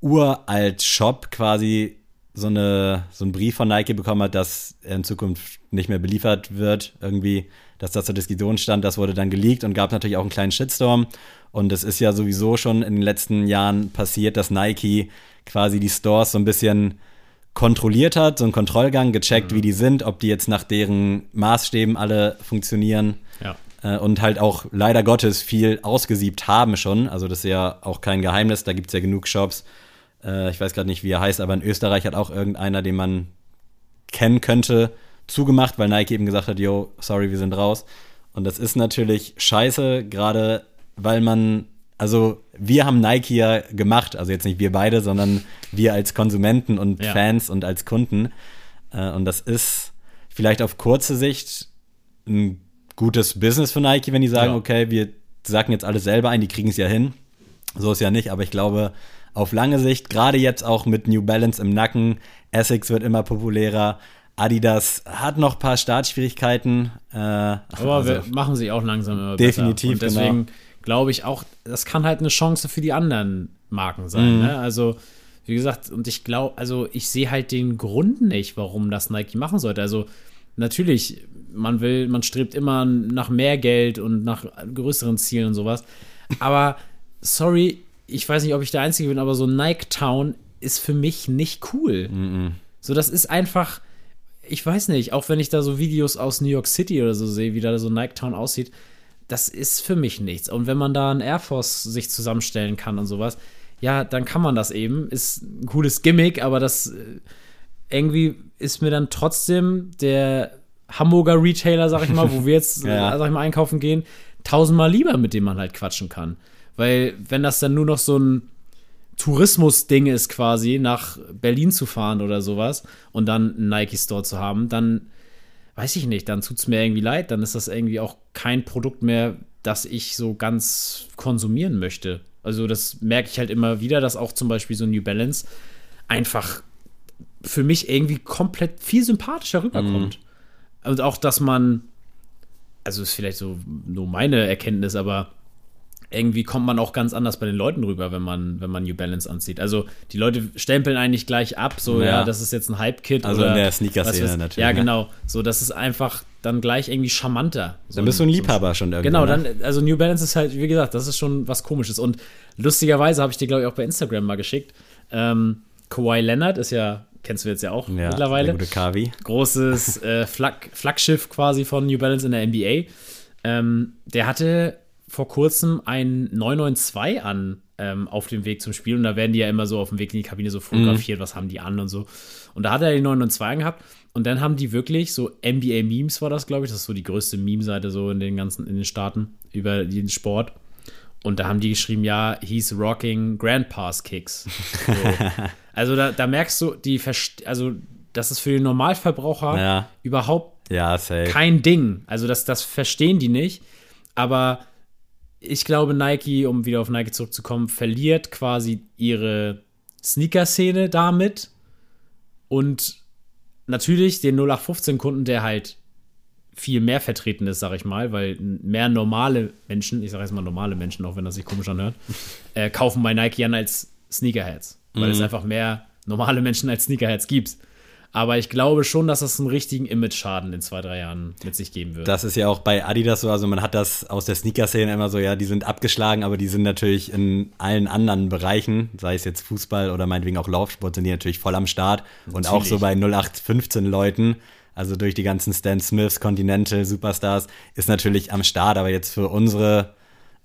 [0.00, 1.96] uralt Shop quasi
[2.32, 5.98] so, eine, so einen Brief von Nike bekommen hat, dass er in Zukunft nicht mehr
[5.98, 7.50] beliefert wird, irgendwie,
[7.80, 10.52] dass das zur Diskussion stand, das wurde dann geleakt und gab natürlich auch einen kleinen
[10.52, 11.06] Shitstorm.
[11.50, 15.10] Und es ist ja sowieso schon in den letzten Jahren passiert, dass Nike
[15.46, 17.00] quasi die Stores so ein bisschen
[17.54, 19.56] kontrolliert hat, so einen Kontrollgang, gecheckt, mhm.
[19.56, 23.16] wie die sind, ob die jetzt nach deren Maßstäben alle funktionieren.
[23.42, 23.56] Ja.
[23.82, 27.08] Äh, und halt auch leider Gottes viel ausgesiebt haben schon.
[27.08, 29.64] Also das ist ja auch kein Geheimnis, da gibt es ja genug Shops,
[30.22, 32.94] äh, ich weiß gerade nicht, wie er heißt, aber in Österreich hat auch irgendeiner, den
[32.94, 33.28] man
[34.12, 34.92] kennen könnte,
[35.30, 37.84] zugemacht, weil Nike eben gesagt hat, yo, sorry, wir sind raus.
[38.32, 40.64] Und das ist natürlich scheiße, gerade
[40.96, 41.66] weil man,
[41.98, 46.78] also wir haben Nike ja gemacht, also jetzt nicht wir beide, sondern wir als Konsumenten
[46.78, 47.12] und ja.
[47.12, 48.32] Fans und als Kunden.
[48.92, 49.92] Äh, und das ist
[50.28, 51.68] vielleicht auf kurze Sicht
[52.26, 52.60] ein
[52.96, 54.58] gutes Business für Nike, wenn die sagen, ja.
[54.58, 55.08] okay, wir
[55.46, 57.14] sagen jetzt alles selber ein, die kriegen es ja hin.
[57.74, 58.92] So ist ja nicht, aber ich glaube,
[59.32, 62.18] auf lange Sicht, gerade jetzt auch mit New Balance im Nacken,
[62.50, 63.98] Essex wird immer populärer.
[64.40, 66.90] Adidas hat noch ein paar Startschwierigkeiten.
[67.12, 70.06] Äh, Aber also wir machen sich auch langsam immer Definitiv, besser.
[70.06, 70.58] Und deswegen genau.
[70.82, 74.36] glaube ich auch, das kann halt eine Chance für die anderen Marken sein.
[74.36, 74.42] Mhm.
[74.42, 74.58] Ne?
[74.58, 74.96] Also,
[75.46, 79.36] wie gesagt, und ich glaube, also ich sehe halt den Grund nicht, warum das Nike
[79.36, 79.82] machen sollte.
[79.82, 80.06] Also,
[80.56, 81.22] natürlich,
[81.52, 85.84] man will, man strebt immer nach mehr Geld und nach größeren Zielen und sowas.
[86.38, 86.76] Aber
[87.20, 90.94] sorry, ich weiß nicht, ob ich der Einzige bin, aber so Nike Town ist für
[90.94, 92.08] mich nicht cool.
[92.08, 92.50] Mm -mm.
[92.80, 93.80] So, das ist einfach,
[94.50, 97.26] ich weiß nicht, auch wenn ich da so Videos aus New York City oder so
[97.26, 98.72] sehe, wie da so Nike Town aussieht,
[99.28, 100.48] das ist für mich nichts.
[100.48, 103.38] Und wenn man da ein Air Force sich zusammenstellen kann und sowas,
[103.80, 105.08] ja, dann kann man das eben.
[105.08, 107.20] Ist ein cooles Gimmick, aber das äh,
[107.88, 110.52] irgendwie ist mir dann trotzdem der
[110.90, 113.16] Hamburger Retailer, sag ich mal, wo wir jetzt, ja.
[113.16, 114.04] sag ich mal, einkaufen gehen,
[114.44, 116.36] tausendmal lieber, mit dem man halt quatschen kann.
[116.76, 118.48] Weil wenn das dann nur noch so ein
[119.20, 124.68] Tourismus-Ding ist quasi, nach Berlin zu fahren oder sowas und dann einen Nike-Store zu haben,
[124.70, 125.08] dann
[125.76, 128.64] weiß ich nicht, dann tut es mir irgendwie leid, dann ist das irgendwie auch kein
[128.64, 132.20] Produkt mehr, das ich so ganz konsumieren möchte.
[132.42, 135.46] Also das merke ich halt immer wieder, dass auch zum Beispiel so New Balance
[136.08, 136.62] einfach
[137.42, 140.18] für mich irgendwie komplett viel sympathischer rüberkommt.
[140.84, 140.90] Mhm.
[140.90, 141.82] Und auch, dass man,
[142.84, 145.30] also ist vielleicht so nur meine Erkenntnis, aber
[146.10, 148.94] irgendwie kommt man auch ganz anders bei den Leuten rüber, wenn man, wenn man New
[148.94, 149.60] Balance anzieht.
[149.60, 153.24] Also die Leute stempeln eigentlich gleich ab, so ja, ja das ist jetzt ein Hype-Kit.
[153.24, 154.56] Also oder, in der Sneaker-Szene natürlich.
[154.56, 154.74] Ja, ne?
[154.74, 155.08] genau.
[155.26, 157.78] So, das ist einfach dann gleich irgendwie charmanter.
[157.88, 159.08] So dann bist du ein Liebhaber schon irgendwie.
[159.08, 159.38] Genau, ne?
[159.44, 161.98] dann, also New Balance ist halt, wie gesagt, das ist schon was komisches.
[161.98, 162.16] Und
[162.56, 164.74] lustigerweise habe ich dir, glaube ich, auch bei Instagram mal geschickt.
[165.12, 168.46] Ähm, Kawhi Leonard ist ja kennst du jetzt ja auch Ja, mittlerweile.
[168.46, 169.12] Der gute Kavi.
[169.24, 172.90] großes äh, Flag Flaggschiff quasi von New Balance in der NBA.
[173.44, 174.78] Ähm, der hatte
[175.10, 179.40] vor kurzem ein 992 an ähm, auf dem Weg zum Spiel und da werden die
[179.40, 181.80] ja immer so auf dem Weg in die Kabine so fotografiert, was haben die an
[181.80, 182.06] und so.
[182.54, 186.22] Und da hat er die 992 angehabt und dann haben die wirklich so NBA Memes
[186.22, 188.76] war das, glaube ich, das ist so die größte Meme-Seite so in den ganzen in
[188.76, 190.52] den Staaten über den Sport.
[191.22, 194.46] Und da haben die geschrieben, ja, he's rocking Grandpa's Kicks.
[194.86, 194.92] So.
[195.74, 197.72] also da, da merkst du, die Verst also
[198.12, 199.88] das ist für den Normalverbraucher Ja.
[200.02, 202.04] überhaupt Ja, kein Ding.
[202.06, 203.62] Also das, das verstehen die nicht.
[204.14, 204.60] Aber
[205.40, 209.62] ich glaube, Nike, um wieder auf Nike zurückzukommen, verliert quasi ihre
[210.02, 211.50] Sneaker-Szene damit.
[212.48, 213.00] Und
[213.66, 215.78] natürlich den 0815-Kunden, der halt
[216.54, 220.42] viel mehr vertreten ist, sag ich mal, weil mehr normale Menschen, ich sage jetzt mal
[220.42, 221.94] normale Menschen, auch wenn das sich komisch anhört,
[222.54, 224.78] äh, kaufen bei Nike an als Sneakerheads.
[224.92, 227.56] Weil es einfach mehr normale Menschen als Sneakerheads gibt.
[228.12, 231.72] Aber ich glaube schon, dass das einen richtigen Image-Schaden in zwei, drei Jahren mit sich
[231.72, 232.08] geben wird.
[232.08, 235.08] Das ist ja auch bei Adidas so, also man hat das aus der Sneaker-Szene immer
[235.08, 239.24] so, ja, die sind abgeschlagen, aber die sind natürlich in allen anderen Bereichen, sei es
[239.24, 242.02] jetzt Fußball oder meinetwegen auch Laufsport, sind die natürlich voll am Start.
[242.32, 244.36] Und auch so bei 0815 Leuten,
[244.74, 247.46] also durch die ganzen Stan Smiths, Continental, Superstars,
[247.76, 249.94] ist natürlich am Start, aber jetzt für unsere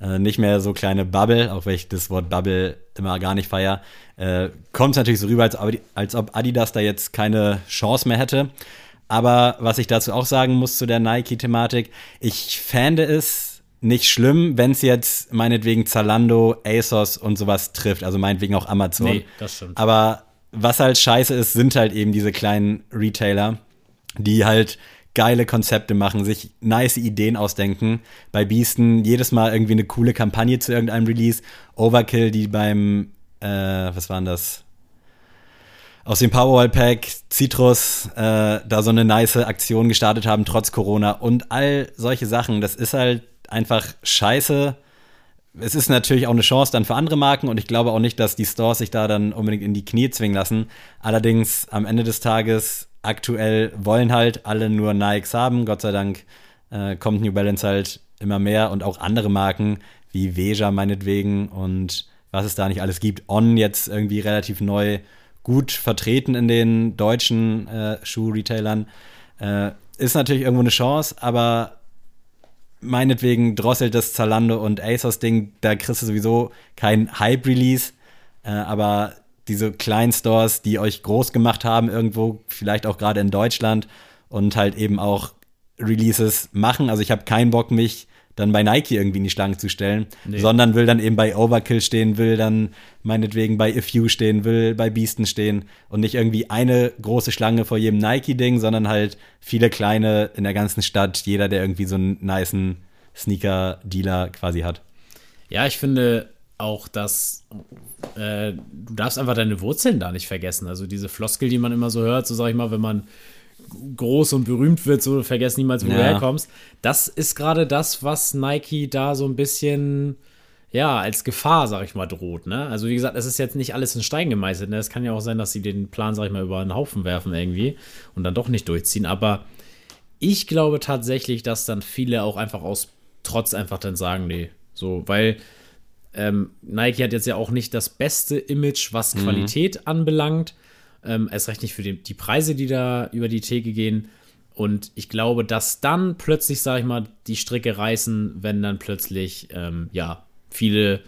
[0.01, 3.49] äh, nicht mehr so kleine Bubble, auch wenn ich das Wort Bubble immer gar nicht
[3.49, 3.81] feier,
[4.17, 8.07] äh, kommt es natürlich so rüber, als, ob- als ob Adidas da jetzt keine Chance
[8.07, 8.49] mehr hätte.
[9.07, 14.57] Aber was ich dazu auch sagen muss zu der Nike-Thematik, ich fände es nicht schlimm,
[14.57, 19.05] wenn es jetzt meinetwegen Zalando, ASOS und sowas trifft, also meinetwegen auch Amazon.
[19.07, 19.77] Nee, das stimmt.
[19.77, 23.59] Aber was halt scheiße ist, sind halt eben diese kleinen Retailer,
[24.17, 24.79] die halt
[25.15, 28.01] geile Konzepte machen, sich nice Ideen ausdenken.
[28.31, 31.41] Bei Beasten jedes Mal irgendwie eine coole Kampagne zu irgendeinem Release.
[31.75, 34.63] Overkill, die beim, äh, was waren das?
[36.03, 41.11] Aus dem Powerwall Pack, Citrus, äh, da so eine nice Aktion gestartet haben, trotz Corona
[41.11, 42.61] und all solche Sachen.
[42.61, 44.75] Das ist halt einfach scheiße.
[45.59, 48.19] Es ist natürlich auch eine Chance dann für andere Marken und ich glaube auch nicht,
[48.19, 50.67] dass die Stores sich da dann unbedingt in die Knie zwingen lassen.
[50.99, 55.65] Allerdings am Ende des Tages aktuell wollen halt alle nur Nikes haben.
[55.65, 56.23] Gott sei Dank
[56.71, 59.79] äh, kommt New Balance halt immer mehr und auch andere Marken
[60.11, 63.23] wie Veja meinetwegen und was es da nicht alles gibt.
[63.27, 64.99] On jetzt irgendwie relativ neu
[65.43, 68.87] gut vertreten in den deutschen äh, Schuh-Retailern.
[69.39, 71.79] Äh, ist natürlich irgendwo eine Chance, aber
[72.81, 77.93] meinetwegen drosselt das Zalando und ASOS-Ding, da kriegst du sowieso kein Hype-Release,
[78.43, 79.13] äh, aber
[79.47, 83.87] diese kleinen Stores, die euch groß gemacht haben, irgendwo, vielleicht auch gerade in Deutschland
[84.29, 85.33] und halt eben auch
[85.79, 86.89] Releases machen.
[86.89, 90.07] Also ich habe keinen Bock, mich dann bei Nike irgendwie in die Schlange zu stellen,
[90.25, 90.39] Nee.
[90.39, 92.69] sondern will dann eben bei Overkill stehen, will dann
[93.01, 97.63] meinetwegen bei A Few stehen, will bei Beasten stehen und nicht irgendwie eine große Schlange
[97.63, 101.95] vor jedem Nike-Ding, sondern halt viele kleine in der ganzen Stadt, jeder, der irgendwie so
[101.95, 102.77] einen nicen
[103.15, 104.81] Sneaker-Dealer quasi hat.
[105.49, 107.45] Ja, ich finde auch, dass
[108.15, 110.67] äh, du darfst einfach deine Wurzeln da nicht vergessen.
[110.67, 113.07] Also diese Floskel, die man immer so hört, so sag ich mal, wenn man
[113.97, 116.03] groß und berühmt wird, so vergesst niemals, wo du Ja.
[116.03, 116.49] herkommst.
[116.81, 120.17] Das ist gerade das, was Nike da so ein bisschen
[120.71, 122.47] ja, als Gefahr, sag ich mal, droht.
[122.47, 122.67] Ne?
[122.67, 124.69] Also, wie gesagt, es ist jetzt nicht alles in Stein gemeißelt.
[124.69, 124.77] Ne?
[124.77, 127.05] Es kann ja auch sein, dass sie den Plan, sag ich mal, über einen Haufen
[127.05, 127.77] werfen irgendwie
[128.13, 129.05] und dann doch nicht durchziehen.
[129.05, 129.45] Aber
[130.19, 132.89] ich glaube tatsächlich, dass dann viele auch einfach aus
[133.23, 135.37] Trotz einfach dann sagen, nee, so, weil
[136.15, 140.55] ähm, Nike hat jetzt ja auch nicht das beste Image, was Qualität anbelangt.
[141.03, 144.09] Ähm, erst recht nicht für die, die Preise, die da über die Theke gehen.
[144.53, 149.49] Und ich glaube, dass dann plötzlich, sag ich mal, die Stricke reißen, wenn dann plötzlich,
[149.51, 151.01] ähm, ja, viele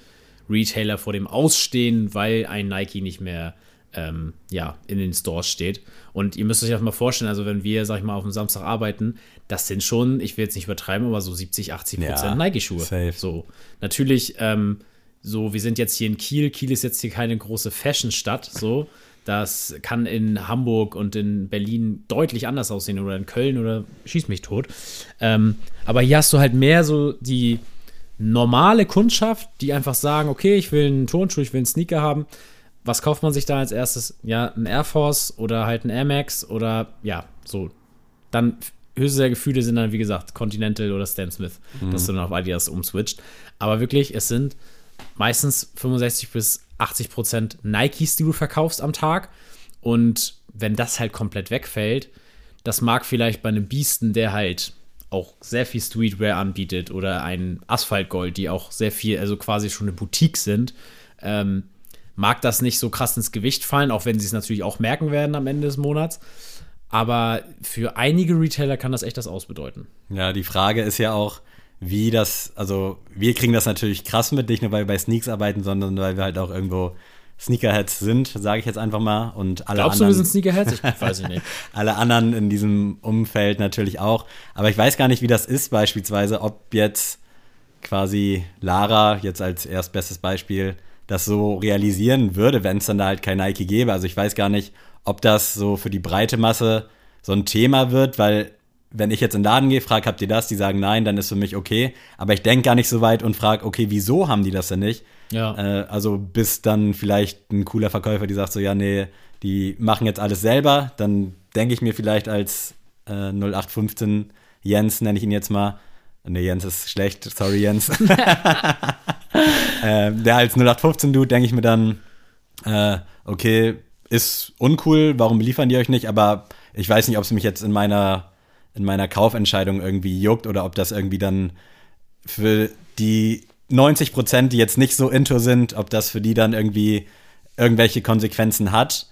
[0.50, 3.56] Retailer vor dem Ausstehen, weil ein Nike nicht mehr,
[3.94, 5.82] ähm, ja, in den Stores steht.
[6.12, 8.32] Und ihr müsst euch das mal vorstellen, also wenn wir, sag ich mal, auf dem
[8.32, 9.16] Samstag arbeiten,
[9.48, 12.80] das sind schon, ich will jetzt nicht übertreiben, aber so 70, 80 Prozent Ja, Nike-Schuhe.
[13.18, 13.46] So,
[13.80, 14.80] natürlich, ähm,
[15.28, 16.50] so, wir sind jetzt hier in Kiel.
[16.50, 18.88] Kiel ist jetzt hier keine große Fashion-Stadt, so.
[19.26, 24.30] Das kann in Hamburg und in Berlin deutlich anders aussehen oder in Köln oder schieß
[24.30, 24.68] mich tot.
[25.20, 27.60] Ähm, aber hier hast du halt mehr so die
[28.18, 32.26] normale Kundschaft, die einfach sagen, okay, ich will einen Turnschuh, ich will einen Sneaker haben.
[32.86, 34.18] Was kauft man sich da als erstes?
[34.24, 37.70] Ja, ein Air Force oder halt ein Air Max oder ja, so.
[38.32, 38.56] Dann
[38.96, 41.60] höchste der Gefühle sind dann, wie gesagt, Continental oder Stan Smith,
[41.92, 43.22] dass du dann auf Adidas umswitcht.
[43.60, 44.56] Aber wirklich, es sind
[45.16, 49.30] meistens 65 bis 80 Prozent Nikes, die du verkaufst am Tag.
[49.82, 52.10] Und wenn das halt komplett wegfällt,
[52.64, 54.74] das mag vielleicht bei einem Beasten, der halt
[55.10, 59.88] auch sehr viel Streetwear anbietet oder ein Asphaltgold, die auch sehr viel, also quasi schon
[59.88, 60.74] eine Boutique sind,
[61.22, 61.64] ähm,
[62.16, 65.12] mag das nicht so krass ins Gewicht fallen, auch wenn sie es natürlich auch merken
[65.12, 66.20] werden am Ende des Monats.
[66.90, 69.88] Aber für einige Retailer kann das echt das Ausbedeuten.
[70.10, 71.42] Ja, die Frage ist ja auch,
[71.80, 75.28] wie das, also wir kriegen das natürlich krass mit, nicht nur weil wir bei Sneaks
[75.28, 76.96] arbeiten, sondern weil wir halt auch irgendwo
[77.40, 79.30] Sneakerheads sind, sage ich jetzt einfach mal.
[79.30, 80.72] Und alle Glaubst du, anderen, wir sind Sneakerheads?
[80.74, 81.42] Ich weiß ich nicht.
[81.74, 84.26] alle anderen in diesem Umfeld natürlich auch.
[84.56, 87.20] Aber ich weiß gar nicht, wie das ist beispielsweise, ob jetzt
[87.84, 93.22] quasi Lara jetzt als erstbestes Beispiel das so realisieren würde, wenn es dann da halt
[93.22, 93.94] kein Nike gäbe.
[93.94, 96.90] Also ich weiß gar nicht, ob das so für die breite Masse
[97.22, 98.52] so ein Thema wird, weil
[98.92, 100.48] wenn ich jetzt in den Laden gehe, frage, habt ihr das?
[100.48, 101.94] Die sagen nein, dann ist für mich okay.
[102.18, 104.80] Aber ich denke gar nicht so weit und frage, okay, wieso haben die das denn
[104.80, 105.04] nicht?
[105.32, 105.56] Ja.
[105.58, 109.08] Äh, also bis dann vielleicht ein cooler Verkäufer, die sagt so, ja, nee,
[109.44, 114.32] die machen jetzt alles selber, dann denke ich mir vielleicht als äh, 0815
[114.64, 115.80] Jens, nenne ich ihn jetzt mal.
[116.24, 117.90] Nee, Jens ist schlecht, sorry Jens.
[119.84, 122.00] äh, der als 0815-Dude denke ich mir dann,
[122.66, 123.76] äh, okay,
[124.10, 126.08] ist uncool, warum liefern die euch nicht?
[126.08, 128.32] Aber ich weiß nicht, ob es mich jetzt in meiner,
[128.78, 131.54] in meiner Kaufentscheidung irgendwie juckt oder ob das irgendwie dann
[132.26, 136.54] für die 90 Prozent, die jetzt nicht so into sind, ob das für die dann
[136.54, 137.08] irgendwie
[137.58, 139.08] irgendwelche Konsequenzen hat.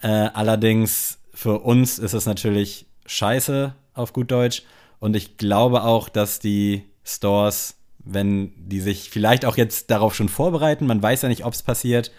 [0.00, 4.62] Äh, allerdings für uns ist es natürlich scheiße auf gut Deutsch.
[4.98, 10.28] Und ich glaube auch, dass die Stores, wenn die sich vielleicht auch jetzt darauf schon
[10.28, 12.12] vorbereiten, man weiß ja nicht, ob es passiert.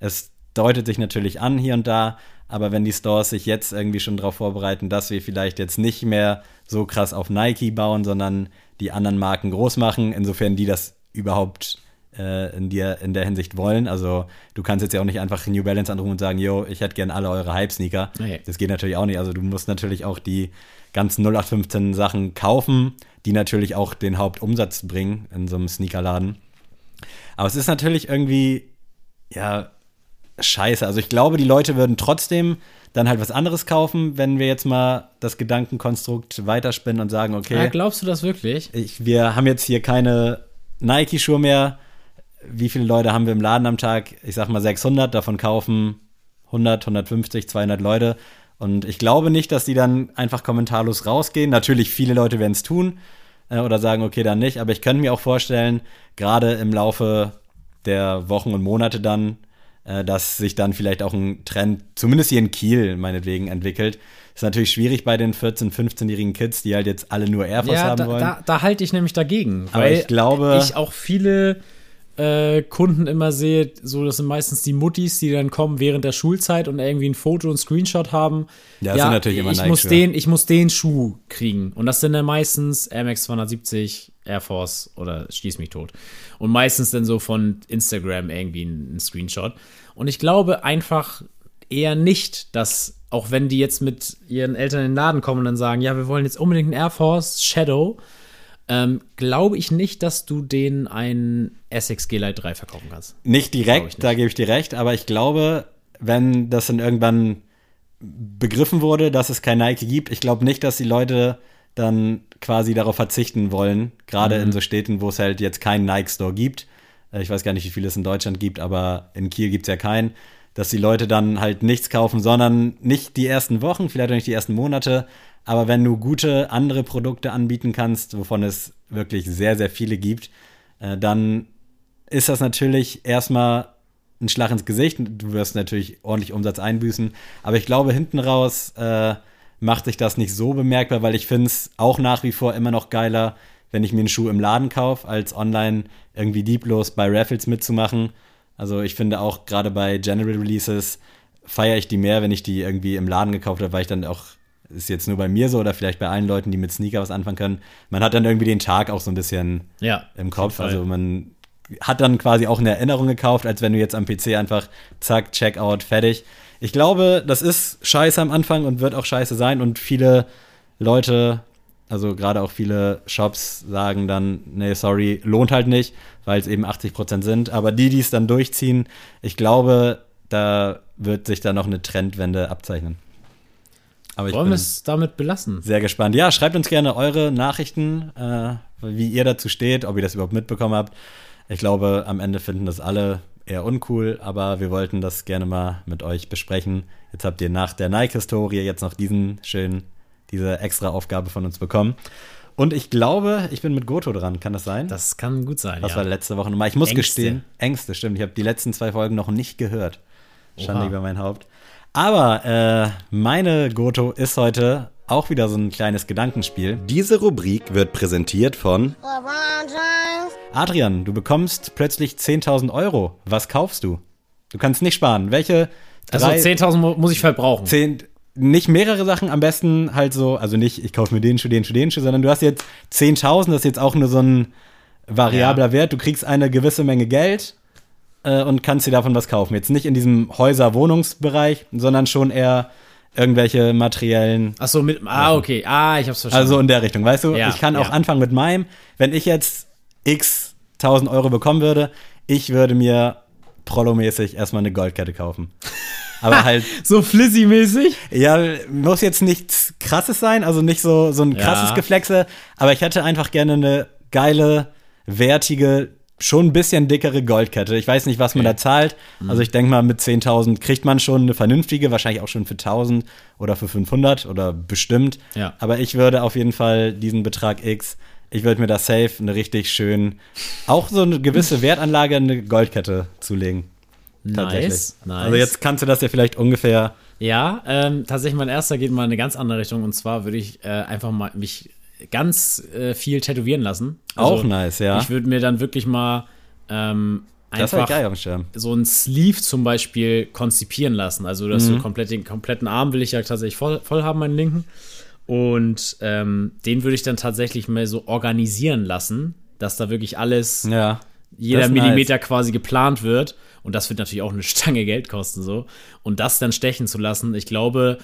[0.00, 4.00] Es deutet sich natürlich an hier und da, aber wenn die Stores sich jetzt irgendwie
[4.00, 8.48] schon darauf vorbereiten, dass wir vielleicht jetzt nicht mehr so krass auf Nike bauen, sondern
[8.80, 11.78] die anderen Marken groß machen, insofern die das überhaupt
[12.18, 13.88] äh, in, dir, in der Hinsicht wollen.
[13.88, 16.80] Also du kannst jetzt ja auch nicht einfach New Balance anrufen und sagen, yo, ich
[16.80, 18.12] hätte gerne alle eure Hype-Sneaker.
[18.18, 18.40] Nee.
[18.44, 19.18] Das geht natürlich auch nicht.
[19.18, 20.50] Also du musst natürlich auch die
[20.92, 22.92] ganzen 0815 Sachen kaufen,
[23.24, 26.36] die natürlich auch den Hauptumsatz bringen in so einem Sneakerladen.
[27.36, 28.68] Aber es ist natürlich irgendwie,
[29.32, 29.70] ja,
[30.38, 30.86] scheiße.
[30.86, 32.56] Also ich glaube, die Leute würden trotzdem
[32.92, 37.54] dann halt was anderes kaufen, wenn wir jetzt mal das Gedankenkonstrukt weiterspinnen und sagen, okay,
[37.54, 38.70] Ja, glaubst du das wirklich?
[38.74, 40.44] ich, wir haben jetzt hier keine
[40.80, 41.78] Nike-Schuhe mehr.
[42.44, 44.16] Wie viele Leute haben wir im Laden am Tag?
[44.22, 46.00] Ich sag mal 600, davon kaufen
[46.46, 48.16] 100, 150, 200 Leute.
[48.58, 51.50] Und ich glaube nicht, dass die dann einfach kommentarlos rausgehen.
[51.50, 52.98] Natürlich, viele Leute werden es tun
[53.48, 54.60] äh, oder sagen, okay, dann nicht.
[54.60, 55.80] Aber ich könnte mir auch vorstellen,
[56.16, 57.32] gerade im Laufe
[57.86, 59.38] der Wochen und Monate dann,
[59.84, 63.98] dass sich dann vielleicht auch ein Trend, zumindest hier in Kiel meinetwegen, entwickelt.
[64.34, 67.76] Ist natürlich schwierig bei den 14-, 15-jährigen Kids, die halt jetzt alle nur Air Force
[67.78, 68.20] Ja, haben da, wollen.
[68.20, 69.68] da, da halte ich nämlich dagegen.
[69.72, 71.60] Aber weil ich glaube- Ich auch viele
[72.16, 76.12] äh, Kunden immer sehe, so das sind meistens die Muttis, die dann kommen während der
[76.12, 78.46] Schulzeit und irgendwie ein Foto und Screenshot haben.
[78.80, 81.72] Ja, das sind natürlich immer ich muss den, ich muss den Schuh kriegen.
[81.74, 85.92] Und das sind dann meistens Air Max 270, Air Force oder Stieß mich tot.
[86.38, 89.54] Und meistens dann so von Instagram irgendwie ein, ein Screenshot.
[89.94, 91.22] Und ich glaube einfach
[91.68, 95.46] eher nicht, dass, auch wenn die jetzt mit ihren Eltern in den Laden kommen und
[95.46, 97.98] dann sagen, ja, wir wollen jetzt unbedingt einen Air Force Shadow,
[98.68, 103.16] ähm, glaube ich nicht, dass du denen einen Essex G-Lite 3 verkaufen kannst.
[103.24, 104.04] Nicht direkt, ich nicht.
[104.04, 105.66] da gebe ich dir recht, aber ich glaube,
[105.98, 107.42] wenn das dann irgendwann
[108.00, 111.38] begriffen wurde, dass es kein Nike gibt, ich glaube nicht, dass die Leute
[111.74, 114.42] dann quasi darauf verzichten wollen, gerade Mhm.
[114.44, 116.66] in so Städten, wo es halt jetzt keinen Nike-Store gibt.
[117.12, 119.64] Äh, Ich weiß gar nicht, wie viel es in Deutschland gibt, aber in Kiel gibt
[119.64, 120.12] es ja keinen,
[120.54, 124.26] dass die Leute dann halt nichts kaufen, sondern nicht die ersten Wochen, vielleicht auch nicht
[124.26, 125.06] die ersten Monate,
[125.44, 130.30] aber wenn du gute andere Produkte anbieten kannst, wovon es wirklich sehr, sehr viele gibt,
[130.80, 131.46] äh, dann
[132.10, 133.68] ist das natürlich erstmal
[134.20, 134.98] ein Schlag ins Gesicht.
[135.00, 137.12] Du wirst natürlich ordentlich Umsatz einbüßen.
[137.42, 139.14] Aber ich glaube, hinten raus äh,
[139.62, 142.70] macht sich das nicht so bemerkbar, weil ich finde es auch nach wie vor immer
[142.72, 143.36] noch geiler,
[143.70, 148.10] wenn ich mir einen Schuh im Laden kaufe, als online irgendwie dieblos bei Raffles mitzumachen.
[148.56, 150.98] Also ich finde auch gerade bei General Releases
[151.44, 154.04] feiere ich die mehr, wenn ich die irgendwie im Laden gekauft habe, weil ich dann
[154.04, 154.24] auch,
[154.68, 157.10] ist jetzt nur bei mir so oder vielleicht bei allen Leuten, die mit Sneaker was
[157.10, 160.04] anfangen können, man hat dann irgendwie den Tag auch so ein bisschen Ja.
[160.16, 160.58] im Kopf.
[160.60, 161.30] Also man
[161.80, 164.68] hat dann quasi auch eine Erinnerung gekauft, als wenn du jetzt am PC einfach
[165.00, 166.24] zack, Checkout, fertig.
[166.62, 170.26] Ich glaube, das ist scheiße am Anfang und wird auch scheiße sein und viele
[170.78, 171.40] Leute,
[171.88, 175.92] also gerade auch viele Shops sagen dann, nee, sorry, lohnt halt nicht,
[176.24, 177.50] weil es eben 80% sind.
[177.50, 178.86] Aber die, die es dann durchziehen,
[179.22, 182.96] ich glaube, da wird sich dann noch eine Trendwende abzeichnen.
[184.14, 185.62] Aber ich Wollen wir es damit belassen?
[185.62, 186.14] sehr gespannt.
[186.14, 190.32] Ja, schreibt uns gerne eure Nachrichten, äh, wie ihr dazu steht, ob ihr das überhaupt
[190.32, 190.94] mitbekommen habt.
[191.48, 193.20] Ich glaube, am Ende finden das alle
[193.52, 196.84] eher uncool, aber wir wollten das gerne mal mit euch besprechen.
[197.12, 199.84] Jetzt habt ihr nach der Nike-Historie jetzt noch diesen schönen,
[200.30, 201.94] diese extra Aufgabe von uns bekommen.
[202.56, 204.40] Und ich glaube, ich bin mit Goto dran.
[204.40, 204.88] Kann das sein?
[204.88, 205.80] Das kann gut sein.
[205.82, 205.98] Das ja.
[205.98, 206.68] war letzte Woche nochmal.
[206.68, 207.00] Ich muss Ängste.
[207.00, 208.16] gestehen, Ängste, stimmt.
[208.16, 210.00] Ich habe die letzten zwei Folgen noch nicht gehört.
[210.58, 210.88] Schande Oha.
[210.88, 211.46] über mein Haupt.
[211.94, 216.78] Aber äh, meine Goto ist heute auch wieder so ein kleines Gedankenspiel.
[216.88, 218.94] Diese Rubrik wird präsentiert von.
[220.52, 223.18] Adrian, du bekommst plötzlich 10.000 Euro.
[223.24, 223.98] Was kaufst du?
[224.50, 225.30] Du kannst nicht sparen.
[225.30, 225.68] Welche
[226.10, 227.66] Also drei, 10.000 mu- muss ich verbrauchen.
[227.66, 227.98] zehn,
[228.34, 231.64] nicht mehrere Sachen, am besten halt so, also nicht, ich kaufe mir den Schuh, den
[231.64, 234.52] Schuh, den Schuh, sondern du hast jetzt 10.000, das ist jetzt auch nur so ein
[235.06, 235.92] variabler Wert.
[235.92, 237.56] Du kriegst eine gewisse Menge Geld
[238.24, 239.54] äh, und kannst dir davon was kaufen.
[239.54, 242.70] Jetzt nicht in diesem Häuser-Wohnungsbereich, sondern schon eher
[243.14, 245.00] irgendwelche materiellen Ach so, mit.
[245.04, 245.64] Ah, okay.
[245.66, 246.46] Ah, ich hab's verstanden.
[246.48, 247.34] also in der Richtung, weißt du?
[247.34, 247.92] Ja, ich kann auch ja.
[247.92, 248.66] anfangen mit meinem.
[248.96, 249.68] Wenn ich jetzt
[250.04, 251.90] x 1000 Euro bekommen würde,
[252.26, 253.16] ich würde mir
[253.64, 255.50] Prollo-mäßig erstmal eine Goldkette kaufen.
[256.22, 257.96] Aber halt, so Flizzy-mäßig?
[258.10, 258.38] ja,
[258.70, 261.74] muss jetzt nichts krasses sein, also nicht so, so ein krasses Ja.
[261.74, 264.68] Geflexe, aber ich hätte einfach gerne eine geile,
[265.04, 265.88] wertige,
[266.22, 267.76] schon ein bisschen dickere Goldkette.
[267.76, 268.54] Ich weiß nicht, was man Okay.
[268.54, 268.96] da zahlt.
[269.20, 269.30] Mhm.
[269.30, 272.54] Also ich denke mal, mit 10.000 kriegt man schon eine vernünftige, wahrscheinlich auch schon für
[272.54, 273.04] 1.000
[273.38, 275.18] oder für 500 oder bestimmt.
[275.34, 275.54] Ja.
[275.58, 277.96] Aber ich würde auf jeden Fall diesen Betrag X,
[278.30, 280.14] ich würde mir da safe eine richtig schön,
[280.66, 283.64] auch so eine gewisse Wertanlage, eine Goldkette zulegen.
[284.24, 284.68] Tatsächlich.
[284.70, 285.24] Nice, nice.
[285.24, 286.94] Also jetzt kannst du das ja vielleicht ungefähr.
[287.18, 290.36] Ja, ähm, tatsächlich mein erster geht mal in eine ganz andere Richtung und zwar würde
[290.38, 291.70] ich äh, einfach mal mich
[292.10, 293.98] ganz äh, viel tätowieren lassen.
[294.16, 295.00] Also, Auch nice, ja.
[295.00, 296.26] Ich würde mir dann wirklich mal
[296.68, 297.88] ähm, einfach
[298.54, 301.26] so ein Sleeve zum Beispiel konzipieren lassen.
[301.26, 301.74] Also das Mhm.
[301.74, 304.64] so komplett, den kompletten Arm will ich ja tatsächlich voll, voll haben, meinen linken.
[305.26, 310.66] Und ähm, den würde ich dann tatsächlich mal so organisieren lassen, dass da wirklich alles
[310.68, 311.00] Ja.
[311.38, 313.36] jeder Millimeter quasi geplant wird.
[313.62, 315.66] Und das wird natürlich auch eine Stange Geld kosten, so.
[316.02, 317.98] Und das dann stechen zu lassen, ich glaube,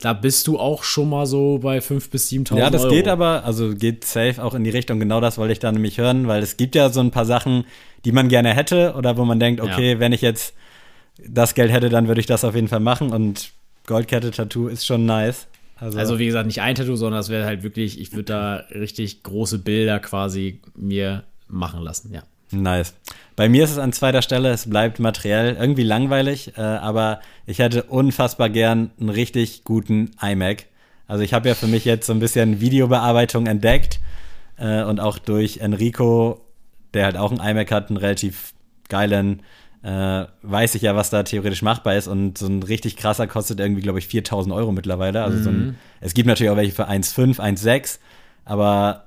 [0.00, 2.94] da bist du auch schon mal so bei 5.000 bis 7.000 Ja, das Euro.
[2.94, 5.98] geht aber, also geht safe auch in die Richtung, genau das wollte ich da nämlich
[5.98, 7.64] hören, weil es gibt ja so ein paar Sachen,
[8.04, 9.98] die man gerne hätte oder wo man denkt, okay, Ja.
[10.00, 10.54] wenn ich jetzt
[11.26, 13.52] das Geld hätte, dann würde ich das auf jeden Fall machen und
[13.86, 15.46] Goldkette-Tattoo ist schon nice.
[15.78, 18.54] Also, Also, wie gesagt, nicht ein Tattoo, sondern das wäre halt wirklich, ich würde da
[18.74, 22.22] richtig große Bilder quasi mir machen lassen, ja.
[22.50, 22.94] Nice.
[23.36, 27.58] Bei mir ist es an zweiter Stelle, es bleibt materiell irgendwie langweilig, äh, aber ich
[27.58, 30.66] hätte unfassbar gern einen richtig guten iMac.
[31.06, 34.00] Also ich habe ja für mich jetzt so ein bisschen Videobearbeitung entdeckt
[34.56, 36.40] äh, und auch durch Enrico,
[36.94, 38.54] der halt auch einen iMac hat, einen relativ
[38.88, 39.42] geilen,
[39.82, 43.60] äh, weiß ich ja, was da theoretisch machbar ist und so ein richtig krasser kostet
[43.60, 45.22] irgendwie, glaube ich, 4000 Euro mittlerweile.
[45.22, 47.98] Also so ein, es gibt natürlich auch welche für 1,5, 1,6,
[48.44, 49.05] aber